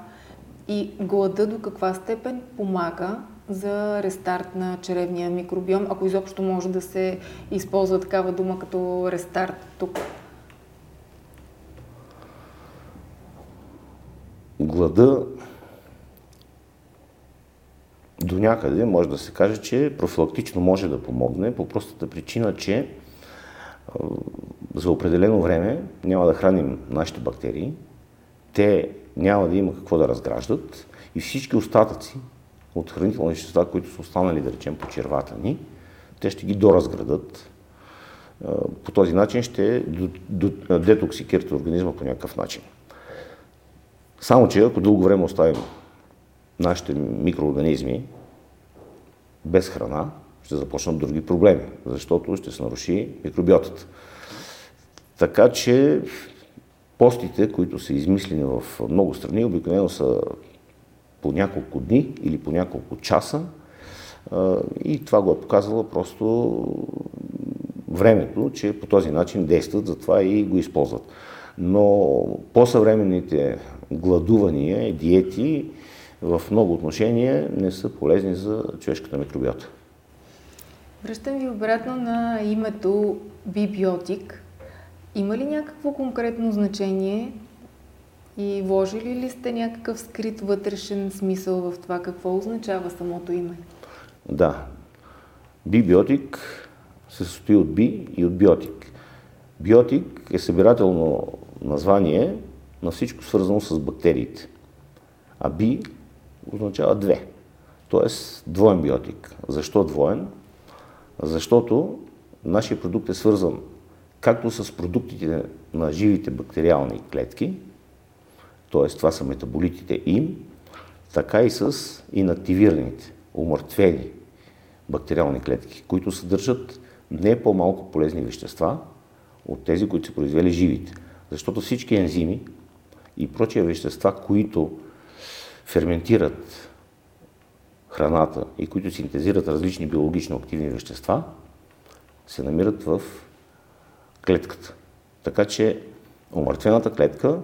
[0.69, 6.81] И глада до каква степен помага за рестарт на черевния микробиом, ако изобщо може да
[6.81, 7.19] се
[7.51, 9.99] използва такава дума като рестарт тук?
[14.61, 15.27] Глада
[18.21, 22.89] до някъде може да се каже, че профилактично може да помогне по простата причина, че
[24.75, 27.73] за определено време няма да храним нашите бактерии,
[28.53, 32.19] те няма да има какво да разграждат и всички остатъци
[32.77, 35.59] от хранителни вещества, които са останали, да речем, по червата ни,
[36.21, 37.51] те ще ги доразградат.
[38.85, 39.81] По този начин ще
[40.71, 42.63] детоксикират организма по някакъв начин.
[44.21, 45.57] Само, че ако дълго време оставим
[46.59, 48.03] нашите микроорганизми
[49.45, 50.11] без храна,
[50.43, 53.87] ще започнат други проблеми, защото ще се наруши микробиотата.
[55.19, 56.03] Така че
[56.99, 60.21] постите, които са измислени в много страни, обикновено са
[61.27, 63.43] по няколко дни или по няколко часа.
[64.85, 66.65] И това го е показвало просто
[67.89, 71.03] времето, че по този начин действат, затова и го използват.
[71.59, 73.59] Но по-съвременните
[73.93, 75.67] гладувания диети
[76.23, 79.69] в много отношения не са полезни за човешката микробиота.
[81.05, 84.43] Връщам ви обратно на името бибиотик.
[85.15, 87.33] Има ли някакво конкретно значение
[88.39, 92.03] и вложили ли сте някакъв скрит вътрешен смисъл в това?
[92.03, 93.59] Какво означава самото име?
[94.29, 94.67] Да.
[95.67, 96.39] Бибиотик
[97.09, 98.93] се състои от би и от биотик.
[99.61, 101.27] Биотик е събирателно
[101.63, 102.37] название
[102.83, 104.49] на всичко свързано с бактериите.
[105.41, 105.83] А би
[106.53, 107.27] означава две.
[107.89, 109.37] Тоест двоен биотик.
[109.49, 110.27] Защо двоен?
[111.23, 111.99] Защото
[112.45, 113.61] нашия продукт е свързан
[114.21, 115.43] както с продуктите
[115.75, 117.55] на живите бактериални клетки,
[118.73, 118.89] т.е.
[118.89, 120.45] това са метаболитите им,
[121.15, 121.75] така и с
[122.13, 124.11] инактивираните, умъртвени
[124.89, 128.79] бактериални клетки, които съдържат не по-малко полезни вещества
[129.47, 130.93] от тези, които са произвели живите.
[131.31, 132.41] Защото всички ензими
[133.17, 134.79] и прочие вещества, които
[135.65, 136.71] ферментират
[137.89, 141.23] храната и които синтезират различни биологично активни вещества,
[142.27, 143.03] се намират в
[144.27, 144.75] клетката.
[145.23, 145.83] Така че
[146.33, 147.39] умъртвената клетка,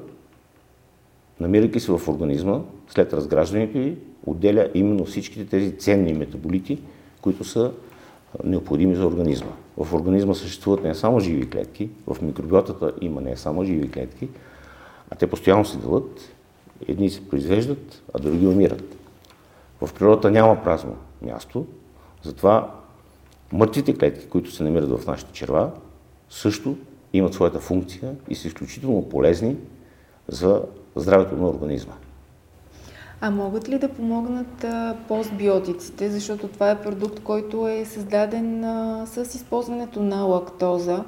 [1.40, 6.78] намирайки се в организма, след разграждането й, отделя именно всичките тези ценни метаболити,
[7.20, 7.72] които са
[8.44, 9.52] необходими за организма.
[9.76, 14.28] В организма съществуват не само живи клетки, в микробиотата има не само живи клетки,
[15.10, 16.20] а те постоянно се делят,
[16.88, 18.96] едни се произвеждат, а други умират.
[19.80, 21.66] В природата няма празно място,
[22.22, 22.74] затова
[23.52, 25.70] мъртвите клетки, които се намират в нашите черва,
[26.30, 26.76] също
[27.12, 29.56] имат своята функция и са изключително полезни
[30.28, 30.62] за
[30.96, 31.92] здравето на организма.
[33.20, 39.06] А могат ли да помогнат а, постбиотиците, защото това е продукт, който е създаден а,
[39.06, 41.04] с използването на лактоза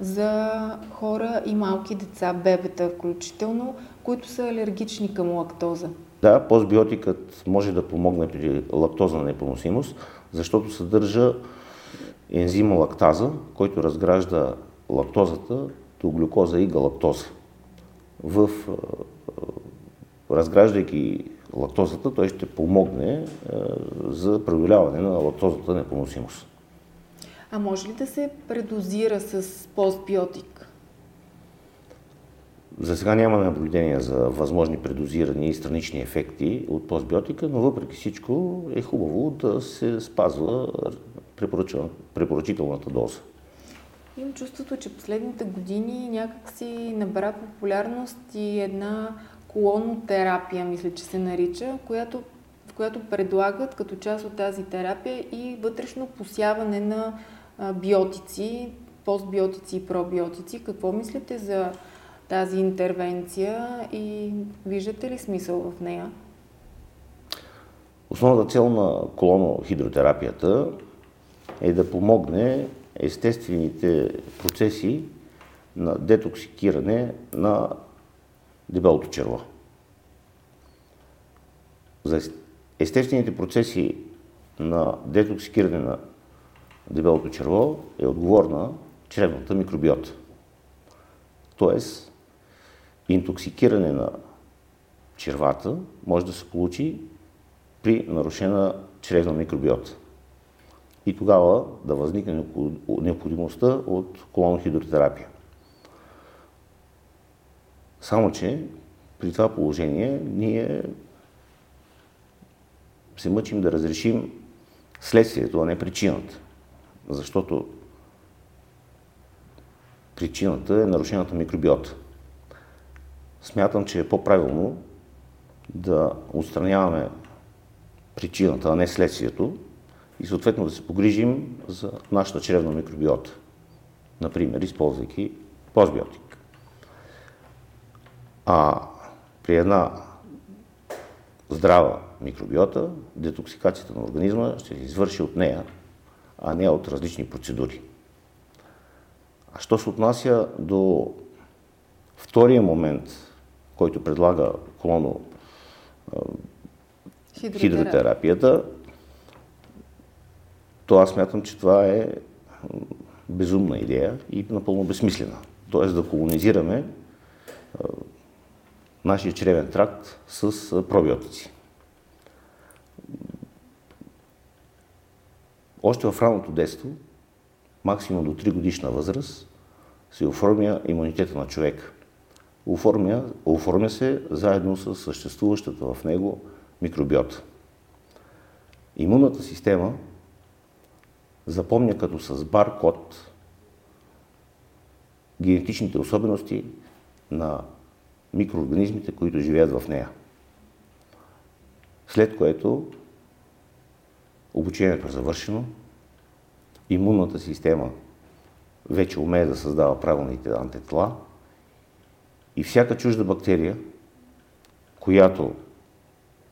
[0.00, 0.50] за
[0.92, 5.88] хора и малки деца, бебета включително, които са алергични към лактоза?
[6.22, 9.96] Да, постбиотикът може да помогне при лактозна непоносимост,
[10.32, 11.34] защото съдържа
[12.30, 14.54] ензима лактаза, който разгражда
[14.88, 15.66] лактозата
[16.00, 17.24] до глюкоза и галактоза.
[18.24, 18.50] В,
[20.30, 23.24] разграждайки лактозата, той ще помогне
[24.08, 26.46] за преодоляване на лактозата непоносимост.
[27.50, 30.68] А може ли да се предозира с постбиотик?
[32.80, 38.62] За сега няма наблюдения за възможни предозирани и странични ефекти от постбиотика, но въпреки всичко
[38.74, 40.68] е хубаво да се спазва
[42.14, 43.18] препоръчителната доза.
[44.18, 49.08] Имам чувството, че последните години някак си набра популярност и една
[49.48, 52.22] колонотерапия, мисля, че се нарича, която,
[52.66, 57.18] в която предлагат като част от тази терапия и вътрешно посяване на
[57.74, 58.68] биотици,
[59.04, 60.64] постбиотици и пробиотици.
[60.64, 61.72] Какво мислите за
[62.28, 64.32] тази интервенция и
[64.66, 66.10] виждате ли смисъл в нея?
[68.10, 70.68] Основната цел на колонохидротерапията
[71.60, 72.66] е да помогне
[72.98, 75.04] естествените процеси
[75.76, 77.70] на детоксикиране на
[78.68, 79.40] дебелото черво.
[82.04, 82.20] За
[82.78, 83.96] естествените процеси
[84.58, 85.98] на детоксикиране на
[86.90, 88.70] дебелото черво е отговорна
[89.08, 90.14] чревната микробиота.
[91.56, 92.12] Тоест,
[93.08, 94.10] интоксикиране на
[95.16, 95.76] червата
[96.06, 97.00] може да се получи
[97.82, 99.96] при нарушена чрезна микробиота.
[101.08, 102.44] И тогава да възникне
[102.88, 105.28] необходимостта от колонохидротерапия.
[108.00, 108.64] Само, че
[109.18, 110.82] при това положение ние
[113.16, 114.32] се мъчим да разрешим
[115.00, 116.40] следствието, а не причината.
[117.08, 117.68] Защото
[120.16, 121.96] причината е нарушената микробиота.
[123.42, 124.82] Смятам, че е по-правилно
[125.74, 127.08] да отстраняваме
[128.16, 129.56] причината, а не следствието
[130.20, 133.30] и съответно да се погрижим за нашата чревна микробиота.
[134.20, 135.32] Например, използвайки
[135.74, 136.38] постбиотик.
[138.46, 138.80] А
[139.42, 139.92] при една
[141.50, 145.64] здрава микробиота, детоксикацията на организма ще се извърши от нея,
[146.38, 147.82] а не от различни процедури.
[149.54, 151.12] А що се отнася до
[152.16, 153.10] втория момент,
[153.76, 155.20] който предлага колоно
[157.38, 158.64] хидротерапията,
[160.88, 162.08] то аз смятам, че това е
[163.28, 165.36] безумна идея и напълно безсмислена.
[165.70, 166.84] Тоест да колонизираме
[169.04, 170.50] нашия чревен тракт с
[170.88, 171.52] пробиотици.
[175.82, 176.88] Още в ранното детство,
[177.84, 179.48] максимум до 3 годишна възраст,
[180.10, 181.92] се оформя имунитета на човека.
[182.66, 186.40] Оформя, оформя се заедно с съществуващата в него
[186.82, 187.42] микробиота.
[188.96, 189.94] Имунната система
[191.48, 193.30] запомня като с бар-код
[195.40, 196.64] генетичните особености
[197.30, 197.60] на
[198.34, 200.08] микроорганизмите, които живеят в нея.
[202.08, 202.86] След което
[204.54, 205.64] обучението е завършено,
[206.90, 207.90] имунната система
[208.90, 211.16] вече умее да създава правилните антитела
[212.56, 213.76] и всяка чужда бактерия,
[215.00, 215.54] която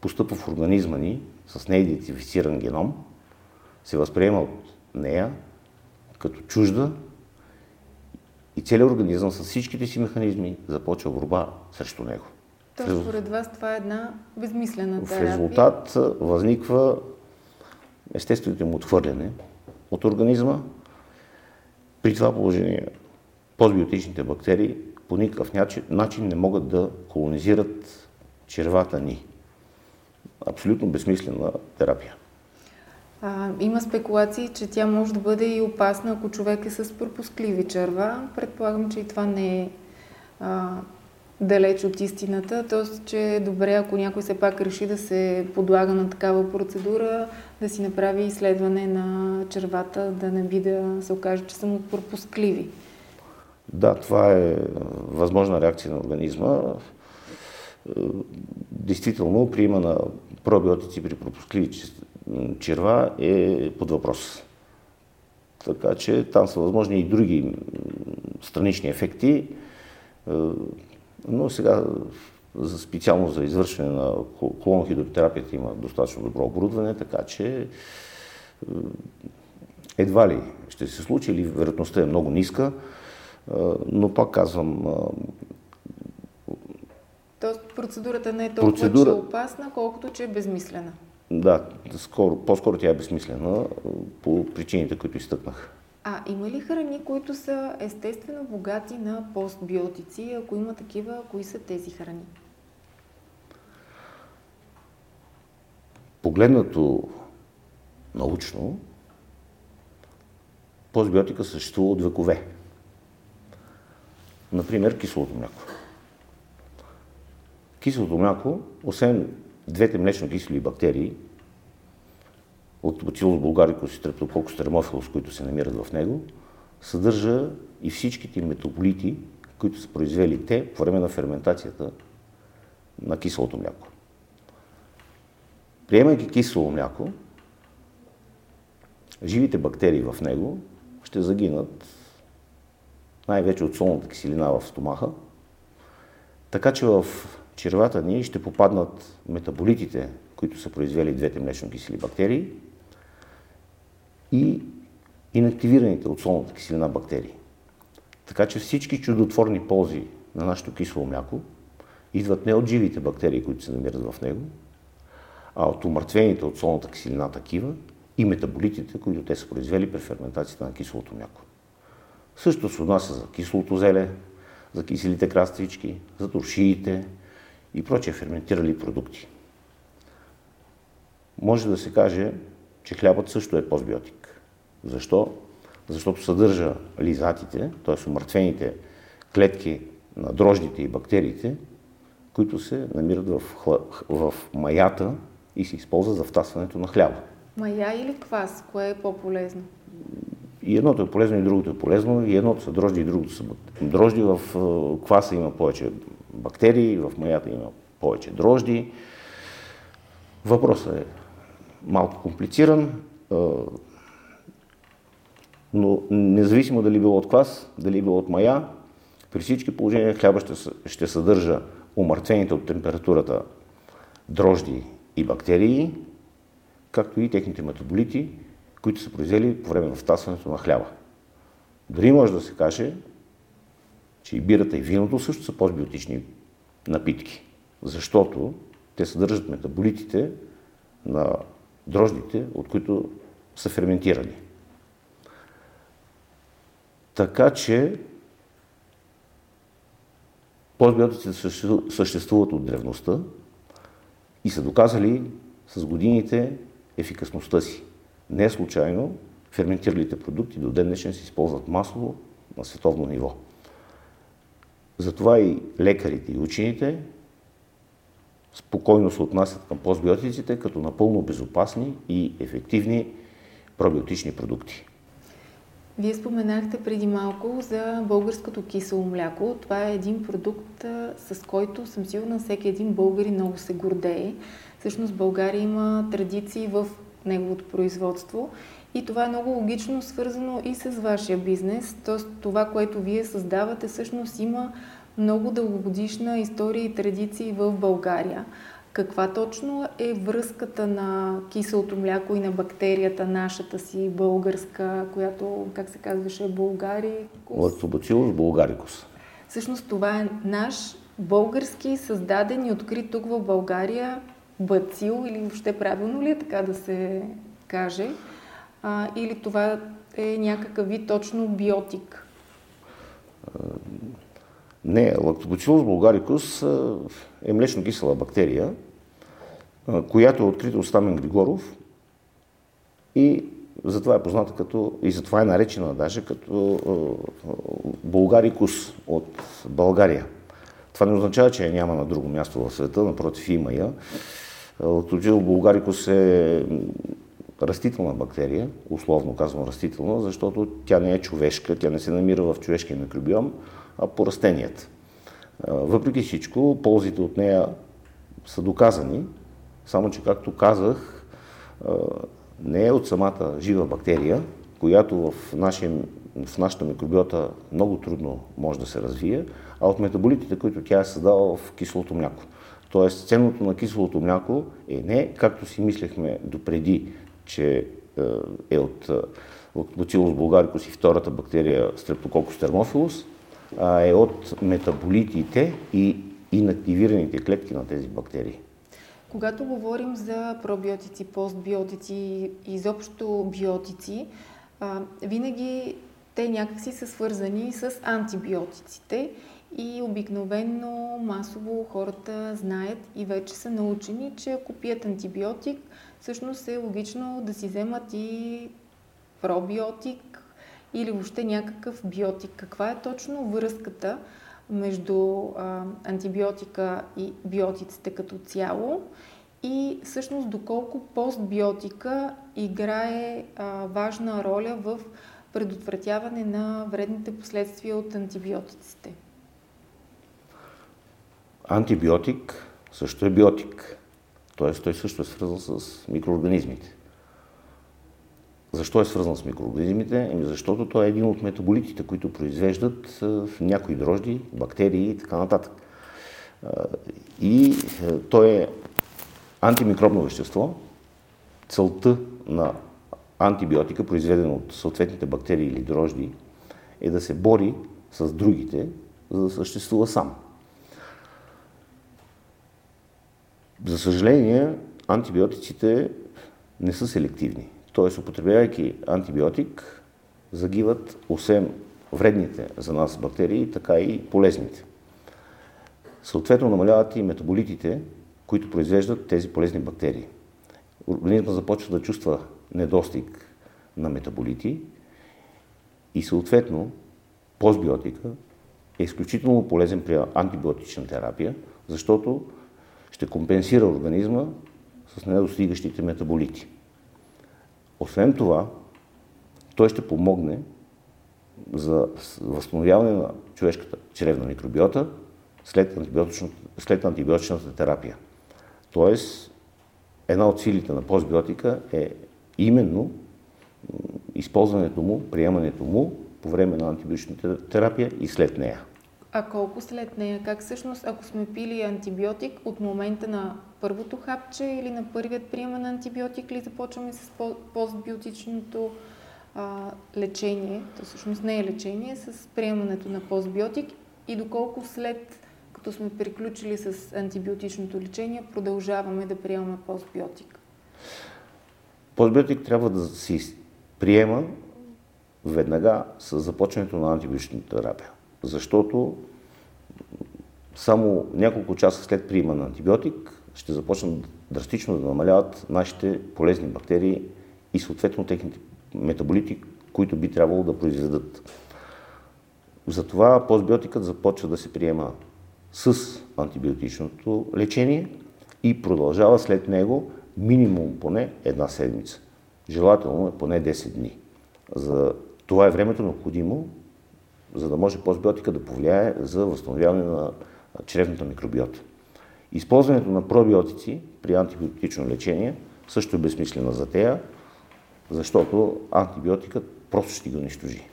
[0.01, 3.05] постъпва в организма ни с неидентифициран геном,
[3.85, 5.33] се възприема от нея
[6.19, 6.93] като чужда
[8.57, 12.25] и целият организъм с всичките си механизми започва борба срещу него.
[12.77, 15.19] То според вас това е една безмислена терапия?
[15.19, 16.99] В резултат възниква
[18.15, 19.31] естественото им отхвърляне
[19.91, 20.61] от организма.
[22.03, 22.87] При това положение
[23.57, 24.77] постбиотичните бактерии
[25.09, 25.53] по никакъв
[25.91, 28.09] начин не могат да колонизират
[28.47, 29.25] червата ни.
[30.47, 32.15] Абсолютно безсмислена терапия.
[33.23, 37.65] А, има спекулации, че тя може да бъде и опасна, ако човек е с пропускливи
[37.65, 38.29] черва.
[38.37, 39.71] Предполагам, че и това не е
[40.41, 40.69] а,
[41.41, 42.67] далеч от истината.
[42.69, 43.05] Т.е.
[43.05, 47.29] че е добре, ако някой все пак реши да се подлага на такава процедура,
[47.61, 51.83] да си направи изследване на червата, да не би да се окаже, че са му
[51.83, 52.69] пропускливи.
[53.73, 54.57] Да, това е
[55.09, 56.61] възможна реакция на организма.
[58.71, 59.99] Действително, приема на
[60.45, 61.71] пробиотици при пропускливи
[62.61, 64.43] черва е под въпрос.
[65.65, 67.55] Така че там са възможни и други
[68.43, 69.49] странични ефекти.
[71.29, 71.85] Но сега
[72.59, 74.15] за специално за извършване на
[74.63, 77.67] колонхидротерапията има достатъчно добро оборудване, така че е,
[79.99, 83.55] едва ли ще се случи или вероятността е много ниска, е,
[83.87, 84.87] но пак казвам...
[84.87, 86.53] Е,
[87.41, 89.11] Тоест процедурата не е толкова процедура...
[89.11, 90.93] че е опасна, колкото че е безмислена.
[91.31, 93.67] Да, скоро, по-скоро тя е безсмислена
[94.23, 95.73] по причините, които изтъкнах.
[96.05, 100.37] А има ли храни, които са естествено богати на постбиотици?
[100.43, 102.25] Ако има такива, кои са тези храни?
[106.23, 107.09] Погледнато
[108.15, 108.79] научно,
[110.93, 112.47] постбиотика съществува от векове.
[114.53, 115.63] Например, киселото мляко.
[117.81, 119.35] Киселото мляко, освен
[119.69, 121.13] двете млечно-кисели бактерии,
[122.83, 126.25] от бацилус булгарикус и стрептококус термофилус, които се намират в него,
[126.81, 127.51] съдържа
[127.83, 129.17] и всичките метаболити,
[129.59, 131.91] които са произвели те по време на ферментацията
[133.03, 133.89] на киселото мляко.
[135.87, 137.11] Приемайки кисело мляко,
[139.25, 140.59] живите бактерии в него
[141.05, 141.87] ще загинат
[143.29, 145.09] най-вече от солната киселина в стомаха,
[146.51, 147.05] така че в
[147.57, 152.49] червата ни ще попаднат метаболитите, които са произвели двете млечно кисели бактерии
[154.33, 154.63] и
[155.35, 157.35] инактивираните от солната киселина бактерии.
[158.27, 160.03] Така че всички чудотворни ползи
[160.35, 161.41] на нашето кисело мляко
[162.15, 164.41] идват не от живите бактерии, които се намират в него,
[165.55, 167.75] а от умъртвените от солната киселина такива
[168.19, 171.43] и метаболитите, които те са произвели при ферментацията на киселото мляко.
[172.37, 174.09] Също се отнася за киселото зеле,
[174.75, 177.07] за киселите краставички, за туршиите
[177.77, 179.29] и прочие ферментирали продукти.
[181.43, 182.33] може да се каже,
[182.85, 184.41] че хлябът също е постбиотик.
[184.85, 185.33] Защо?
[185.89, 188.11] Защото съдържа лизатите, т.е.
[188.11, 188.75] умъртвените
[189.35, 189.81] клетки
[190.17, 191.55] на дрождите и бактериите,
[192.33, 193.79] които се намират в, хла...
[194.09, 195.13] в маята
[195.57, 197.17] и се използват за втасването на хляба.
[197.57, 198.65] Мая или квас?
[198.73, 199.63] Кое е по-полезно?
[200.63, 202.27] И едното е полезно, и другото е полезно.
[202.27, 203.45] И едното са дрожди, и другото са
[203.81, 204.23] дрожди.
[204.23, 204.41] В
[205.05, 205.91] кваса има повече
[206.37, 207.71] бактерии, в маята има
[208.01, 208.93] повече дрожди.
[210.45, 211.05] Въпросът е
[211.87, 213.03] малко комплициран,
[215.75, 218.65] но независимо дали било от квас, дали било от мая,
[219.33, 220.53] при всички положения хляба ще,
[220.87, 221.61] ще съдържа
[221.97, 223.43] умъртвените от температурата
[224.29, 224.83] дрожди
[225.17, 225.95] и бактерии,
[226.91, 228.29] както и техните метаболити,
[228.83, 230.87] които са произвели по време на втасването на хляба.
[231.91, 232.95] Дори може да се каже,
[234.27, 236.23] че и бирата и виното също са постбиотични
[236.89, 237.45] напитки,
[237.83, 238.55] защото
[238.97, 240.31] те съдържат метаболитите
[241.05, 241.37] на
[241.87, 243.11] дрождите, от които
[243.57, 244.35] са ферментирани.
[247.15, 248.01] Така че
[250.79, 251.33] постбиотиците
[251.91, 253.19] съществуват от древността
[254.45, 255.23] и са доказали
[255.69, 256.57] с годините
[256.97, 257.83] ефикасността си.
[258.31, 259.19] Не случайно
[259.51, 262.15] ферментиралите продукти до ден днешен се използват масово
[262.57, 263.37] на световно ниво.
[264.99, 266.99] Затова и лекарите и учените
[268.55, 273.07] спокойно се отнасят към постбиотиците като напълно безопасни и ефективни
[273.79, 274.87] пробиотични продукти.
[275.99, 279.57] Вие споменахте преди малко за българското кисело мляко.
[279.61, 280.85] Това е един продукт,
[281.17, 284.35] с който съм сигурна всеки един българин много се гордее.
[284.79, 286.87] Всъщност България има традиции в
[287.27, 288.51] неговото производство
[288.95, 291.97] и това е много логично свързано и с вашия бизнес.
[292.05, 294.73] Тоест това, което вие създавате, всъщност има
[295.19, 298.45] много дългогодишна история и традиции в България.
[298.93, 305.89] Каква точно е връзката на киселото мляко и на бактерията, нашата си българска, която, как
[305.89, 307.57] се казваше, булгарикус?
[307.59, 309.07] Лактобацилус булгарикус.
[309.49, 314.21] Всъщност това е наш български, създаден и открит тук в България
[314.61, 317.23] бацил, или въобще правилно ли е така да се
[317.67, 318.11] каже,
[318.83, 319.79] а, или това
[320.17, 322.27] е някакъв вид точно биотик?
[324.85, 326.63] Не, лактобацилус булгарикус
[327.45, 328.75] е млечно-кисела бактерия,
[330.09, 331.77] която е открита от Стамен Григоров
[333.15, 333.45] и
[333.85, 336.79] затова е позната като, и затова е наречена даже като
[338.05, 338.73] булгарикус
[339.07, 340.27] от България.
[340.93, 343.93] Това не означава, че я няма на друго място в света, напротив има я.
[344.83, 346.67] Лактоджил булгарикус е
[347.63, 352.57] растителна бактерия, условно казвам растителна, защото тя не е човешка, тя не се намира в
[352.61, 353.53] човешкия микробиом,
[353.99, 354.89] а по растенията.
[355.69, 357.67] Въпреки всичко, ползите от нея
[358.47, 359.25] са доказани,
[359.87, 361.27] само че, както казах,
[362.65, 364.43] не е от самата жива бактерия,
[364.79, 365.93] която в, нашия,
[366.47, 369.45] в нашата микробиота много трудно може да се развие,
[369.81, 372.43] а от метаболитите, които тя е създала в кислото мляко.
[372.91, 377.13] Тоест, ценното на киселото мляко е не както си мислехме допреди,
[377.45, 377.87] че
[378.71, 379.07] е от
[379.77, 383.25] Lactobacillus bulgaricus и втората бактерия Streptococcus thermophilus,
[383.79, 386.17] а е от метаболитите и
[386.53, 388.59] инактивираните клетки на тези бактерии.
[389.29, 394.27] Когато говорим за пробиотици, постбиотици и изобщо биотици,
[395.23, 395.97] винаги
[396.35, 399.31] те някакси са свързани с антибиотиците
[399.79, 405.79] и обикновено масово хората знаят и вече са научени, че ако пият антибиотик,
[406.21, 408.69] всъщност е логично да си вземат и
[409.43, 410.43] пробиотик
[410.95, 412.51] или въобще някакъв биотик.
[412.57, 414.19] Каква е точно връзката
[414.71, 419.03] между а, антибиотика и биотиците като цяло
[419.63, 425.01] и всъщност доколко постбиотика играе а, важна роля в
[425.53, 429.26] предотвратяване на вредните последствия от антибиотиците?
[431.69, 433.99] Антибиотик също е биотик.
[434.59, 434.73] Т.е.
[434.73, 436.95] той също е свързан с микроорганизмите.
[438.73, 440.29] Защо е свързан с микроорганизмите?
[440.33, 445.37] Еми защото той е един от метаболитите, които произвеждат в някои дрожди, бактерии и така
[445.37, 445.73] нататък.
[447.41, 447.77] И
[448.31, 448.69] той е
[449.61, 450.75] антимикробно вещество.
[451.69, 452.73] Целта на
[453.39, 456.31] антибиотика, произведена от съответните бактерии или дрожди,
[457.01, 457.75] е да се бори
[458.13, 458.89] с другите,
[459.31, 460.35] за да съществува сам.
[463.85, 464.75] За съжаление,
[465.09, 466.11] антибиотиците
[466.81, 467.69] не са селективни.
[467.95, 468.21] Т.е.
[468.21, 470.03] употребявайки антибиотик,
[470.53, 471.73] загиват освен
[472.13, 474.85] вредните за нас бактерии, така и полезните.
[476.23, 478.01] Съответно намаляват и метаболитите,
[478.47, 480.27] които произвеждат тези полезни бактерии.
[481.07, 482.41] организма започва да чувства
[482.75, 483.57] недостиг
[483.97, 484.81] на метаболити
[486.15, 486.91] и съответно
[487.59, 488.29] постбиотика
[488.99, 491.55] е изключително полезен при антибиотична терапия,
[491.89, 492.45] защото
[493.17, 494.45] ще компенсира организма
[495.07, 496.69] с недостигащите метаболити.
[498.01, 498.67] Освен това,
[499.77, 500.59] той ще помогне
[501.73, 502.09] за
[502.41, 505.09] възстановяване на човешката чревна микробиота
[505.65, 505.99] след,
[506.79, 508.17] след антибиотичната терапия.
[508.91, 509.53] Тоест,
[510.29, 512.11] една от силите на постбиотика е
[512.59, 513.11] именно
[514.35, 516.13] използването му, приемането му
[516.43, 518.81] по време на антибиотичната терапия и след нея.
[519.33, 520.41] А колко след нея?
[520.45, 525.79] Как всъщност, ако сме пили антибиотик, от момента на първото хапче или на първият приема
[525.79, 527.33] на антибиотик ли започваме с
[527.75, 528.91] постбиотичното
[529.55, 533.91] а, лечение, то всъщност не е лечение, с приемането на постбиотик
[534.29, 540.59] и доколко след като сме приключили с антибиотичното лечение, продължаваме да приемаме постбиотик?
[542.17, 543.57] Постбиотик трябва да се
[543.99, 544.43] приема
[545.45, 548.11] веднага с започването на антибиотичната терапия.
[548.47, 549.17] Защото
[550.75, 557.23] само няколко часа след приема на антибиотик ще започнат драстично да намаляват нашите полезни бактерии
[557.75, 558.59] и съответно техните
[558.95, 559.59] метаболити,
[559.93, 561.51] които би трябвало да произведат.
[562.87, 565.13] Затова постбиотикът започва да се приема
[565.73, 565.97] с
[566.37, 568.09] антибиотичното лечение
[568.63, 572.21] и продължава след него минимум поне една седмица.
[572.71, 574.19] Желателно е поне 10 дни.
[574.75, 575.13] За
[575.47, 576.69] това е времето необходимо,
[577.57, 580.31] за да може постбиотика да повлияе за възстановяване на
[580.87, 581.81] чревната микробиота.
[582.53, 585.55] Използването на пробиотици при антибиотично лечение
[585.89, 587.21] също е безсмислено за тея,
[588.11, 590.89] защото антибиотикът просто ще ги унищожи.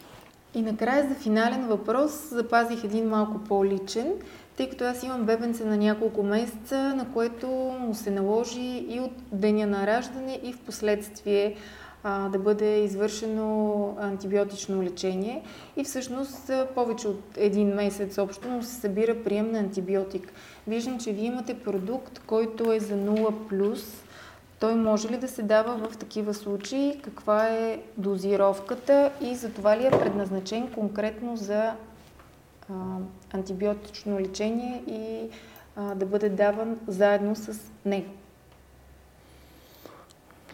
[0.56, 4.14] И накрая за финален въпрос запазих един малко по-личен,
[4.58, 7.48] тъй като аз имам бебенце на няколко месеца, на което
[7.80, 11.56] му се наложи и от деня на раждане и в последствие
[12.04, 15.44] да бъде извършено антибиотично лечение.
[15.78, 20.34] И всъщност повече от един месец общо му се събира прием на антибиотик.
[20.68, 23.84] Виждам, че вие имате продукт, който е за 0+.
[24.60, 27.00] Той може ли да се дава в такива случаи?
[27.04, 31.74] Каква е дозировката и за това ли е предназначен конкретно за а,
[33.34, 35.30] антибиотично лечение и
[35.76, 38.10] а, да бъде даван заедно с него?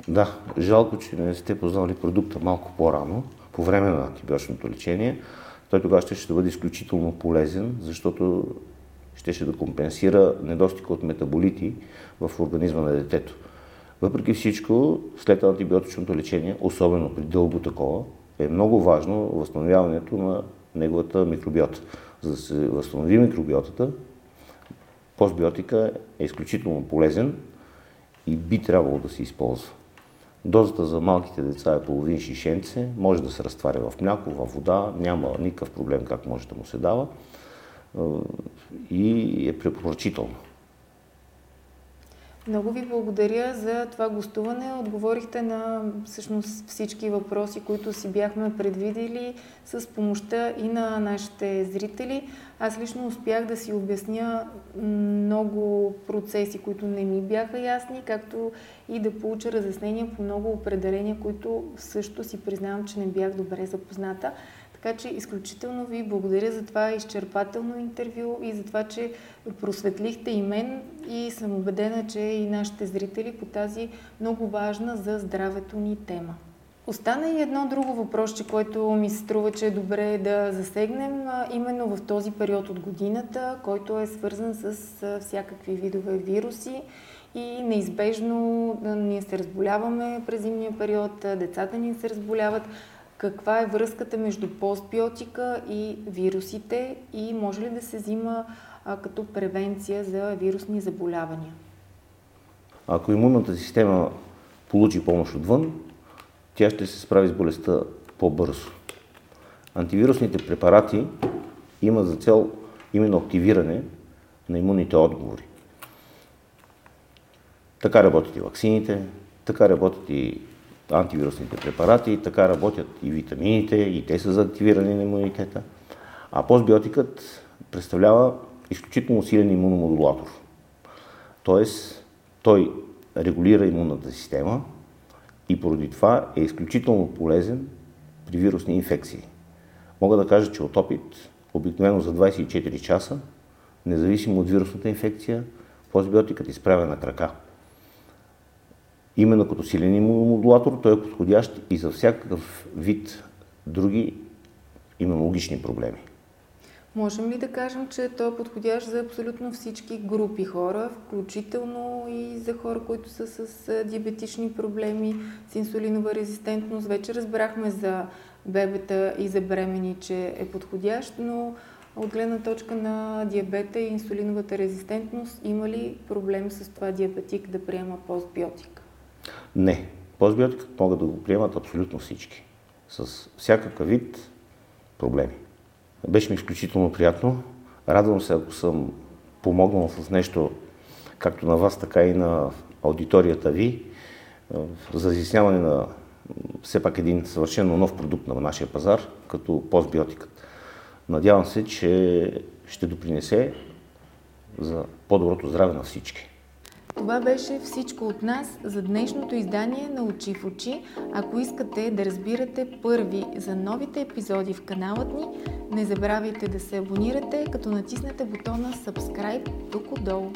[0.10, 5.22] Да, жалко, че не сте познали продукта малко по-рано, по време на антибиотичното лечение.
[5.70, 8.44] Той тогава ще, ще бъде изключително полезен, защото
[9.16, 11.74] ще, ще да компенсира недостига от метаболити
[12.22, 13.36] в организма на детето.
[14.02, 18.04] Въпреки всичко, след антибиотичното лечение, особено при дълго такова,
[18.40, 20.44] е много важно възстановяването на
[20.76, 21.82] неговата микробиота.
[22.22, 23.90] За да се възстанови микробиотата,
[25.18, 27.36] постбиотика е изключително полезен
[28.28, 29.70] и би трябвало да се използва.
[30.46, 34.94] Дозата за малките деца е половин шишенце, може да се разтваря в мляко, в вода,
[34.98, 37.08] няма никакъв проблем как може да му се дава
[38.92, 40.36] и е препоръчително.
[42.50, 44.74] Много ви благодаря за това гостуване.
[44.80, 49.34] Отговорихте на всъщност всички въпроси, които си бяхме предвидели
[49.66, 52.30] с помощта и на нашите зрители.
[52.60, 58.52] Аз лично успях да си обясня много процеси, които не ми бяха ясни, както
[58.90, 63.66] и да получа разяснения по много определения, които също си признавам, че не бях добре
[63.66, 64.32] запозната.
[64.82, 69.12] Така че изключително ви благодаря за това изчерпателно интервю и за това, че
[69.62, 70.82] просветлихте и мен.
[71.10, 73.90] И съм убедена, че и нашите зрители по тази
[74.22, 76.36] много важна за здравето ни тема.
[76.88, 81.96] Остана и едно друго въпросче, което ми се струва, че е добре да засегнем, именно
[81.96, 86.82] в този период от годината, който е свързан с всякакви видове вируси.
[87.36, 92.64] И неизбежно ние се разболяваме през зимния период, децата ни се разболяват
[93.20, 98.46] каква е връзката между постбиотика и вирусите и може ли да се взима
[98.86, 101.54] а, като превенция за вирусни заболявания?
[102.88, 104.12] Ако имунната система
[104.70, 105.82] получи помощ отвън,
[106.56, 107.80] тя ще се справи с болестта
[108.18, 108.72] по-бързо.
[109.76, 111.08] Антивирусните препарати
[111.82, 112.52] имат за цел
[112.94, 113.82] именно активиране
[114.50, 115.44] на имунните отговори.
[117.82, 119.06] Така работят и ваксините,
[119.46, 120.42] така работят и
[120.92, 125.62] антивирусните препарати, така работят и витамините, и те са за активиране на имунитета.
[126.32, 128.34] А постбиотикът представлява
[128.70, 130.28] изключително силен имуномодулатор.
[131.44, 132.06] Тоест,
[132.42, 132.72] той
[133.18, 134.62] регулира имунната система
[135.50, 137.68] и поради това е изключително полезен
[138.28, 139.28] при вирусни инфекции.
[140.02, 143.20] Мога да кажа, че от опит, обикновено за 24 часа,
[143.86, 145.44] независимо от вирусната инфекция,
[145.92, 147.32] постбиотикът изправя на крака.
[149.20, 153.24] Именно като силен имуномодулатор той е подходящ и за всякакъв вид
[153.68, 154.14] други
[155.00, 155.98] имунологични проблеми.
[156.96, 162.38] Можем ли да кажем, че той е подходящ за абсолютно всички групи хора, включително и
[162.38, 165.16] за хора, които са с диабетични проблеми,
[165.52, 166.88] с инсулинова резистентност?
[166.88, 168.06] Вече разбрахме за
[168.46, 171.56] бебета и за бремени, че е подходящ, но
[171.96, 177.66] от гледна точка на диабета и инсулиновата резистентност, има ли проблем с това диабетик да
[177.66, 178.79] приема постбиотик?
[179.56, 179.90] Не.
[180.20, 182.44] Постбиотик могат да го приемат абсолютно всички.
[182.90, 184.30] С всякакъв вид
[184.98, 185.34] проблеми.
[186.08, 187.44] Беше ми изключително приятно.
[187.90, 188.94] Радвам се, ако съм
[189.42, 190.52] помогнал с нещо,
[191.18, 192.52] както на вас, така и на
[192.84, 193.86] аудиторията ви,
[194.94, 195.88] за изясняване на
[196.64, 200.30] все пак един съвършено нов продукт на нашия пазар, като постбиотикът.
[201.10, 203.54] Надявам се, че ще допринесе
[204.60, 206.29] за по-доброто здраве на всички.
[207.00, 210.82] Това беше всичко от нас за днешното издание на Очи в очи.
[211.14, 215.26] Ако искате да разбирате първи за новите епизоди в каналът ни,
[215.72, 220.32] не забравяйте да се абонирате, като натиснете бутона Subscribe тук отдолу.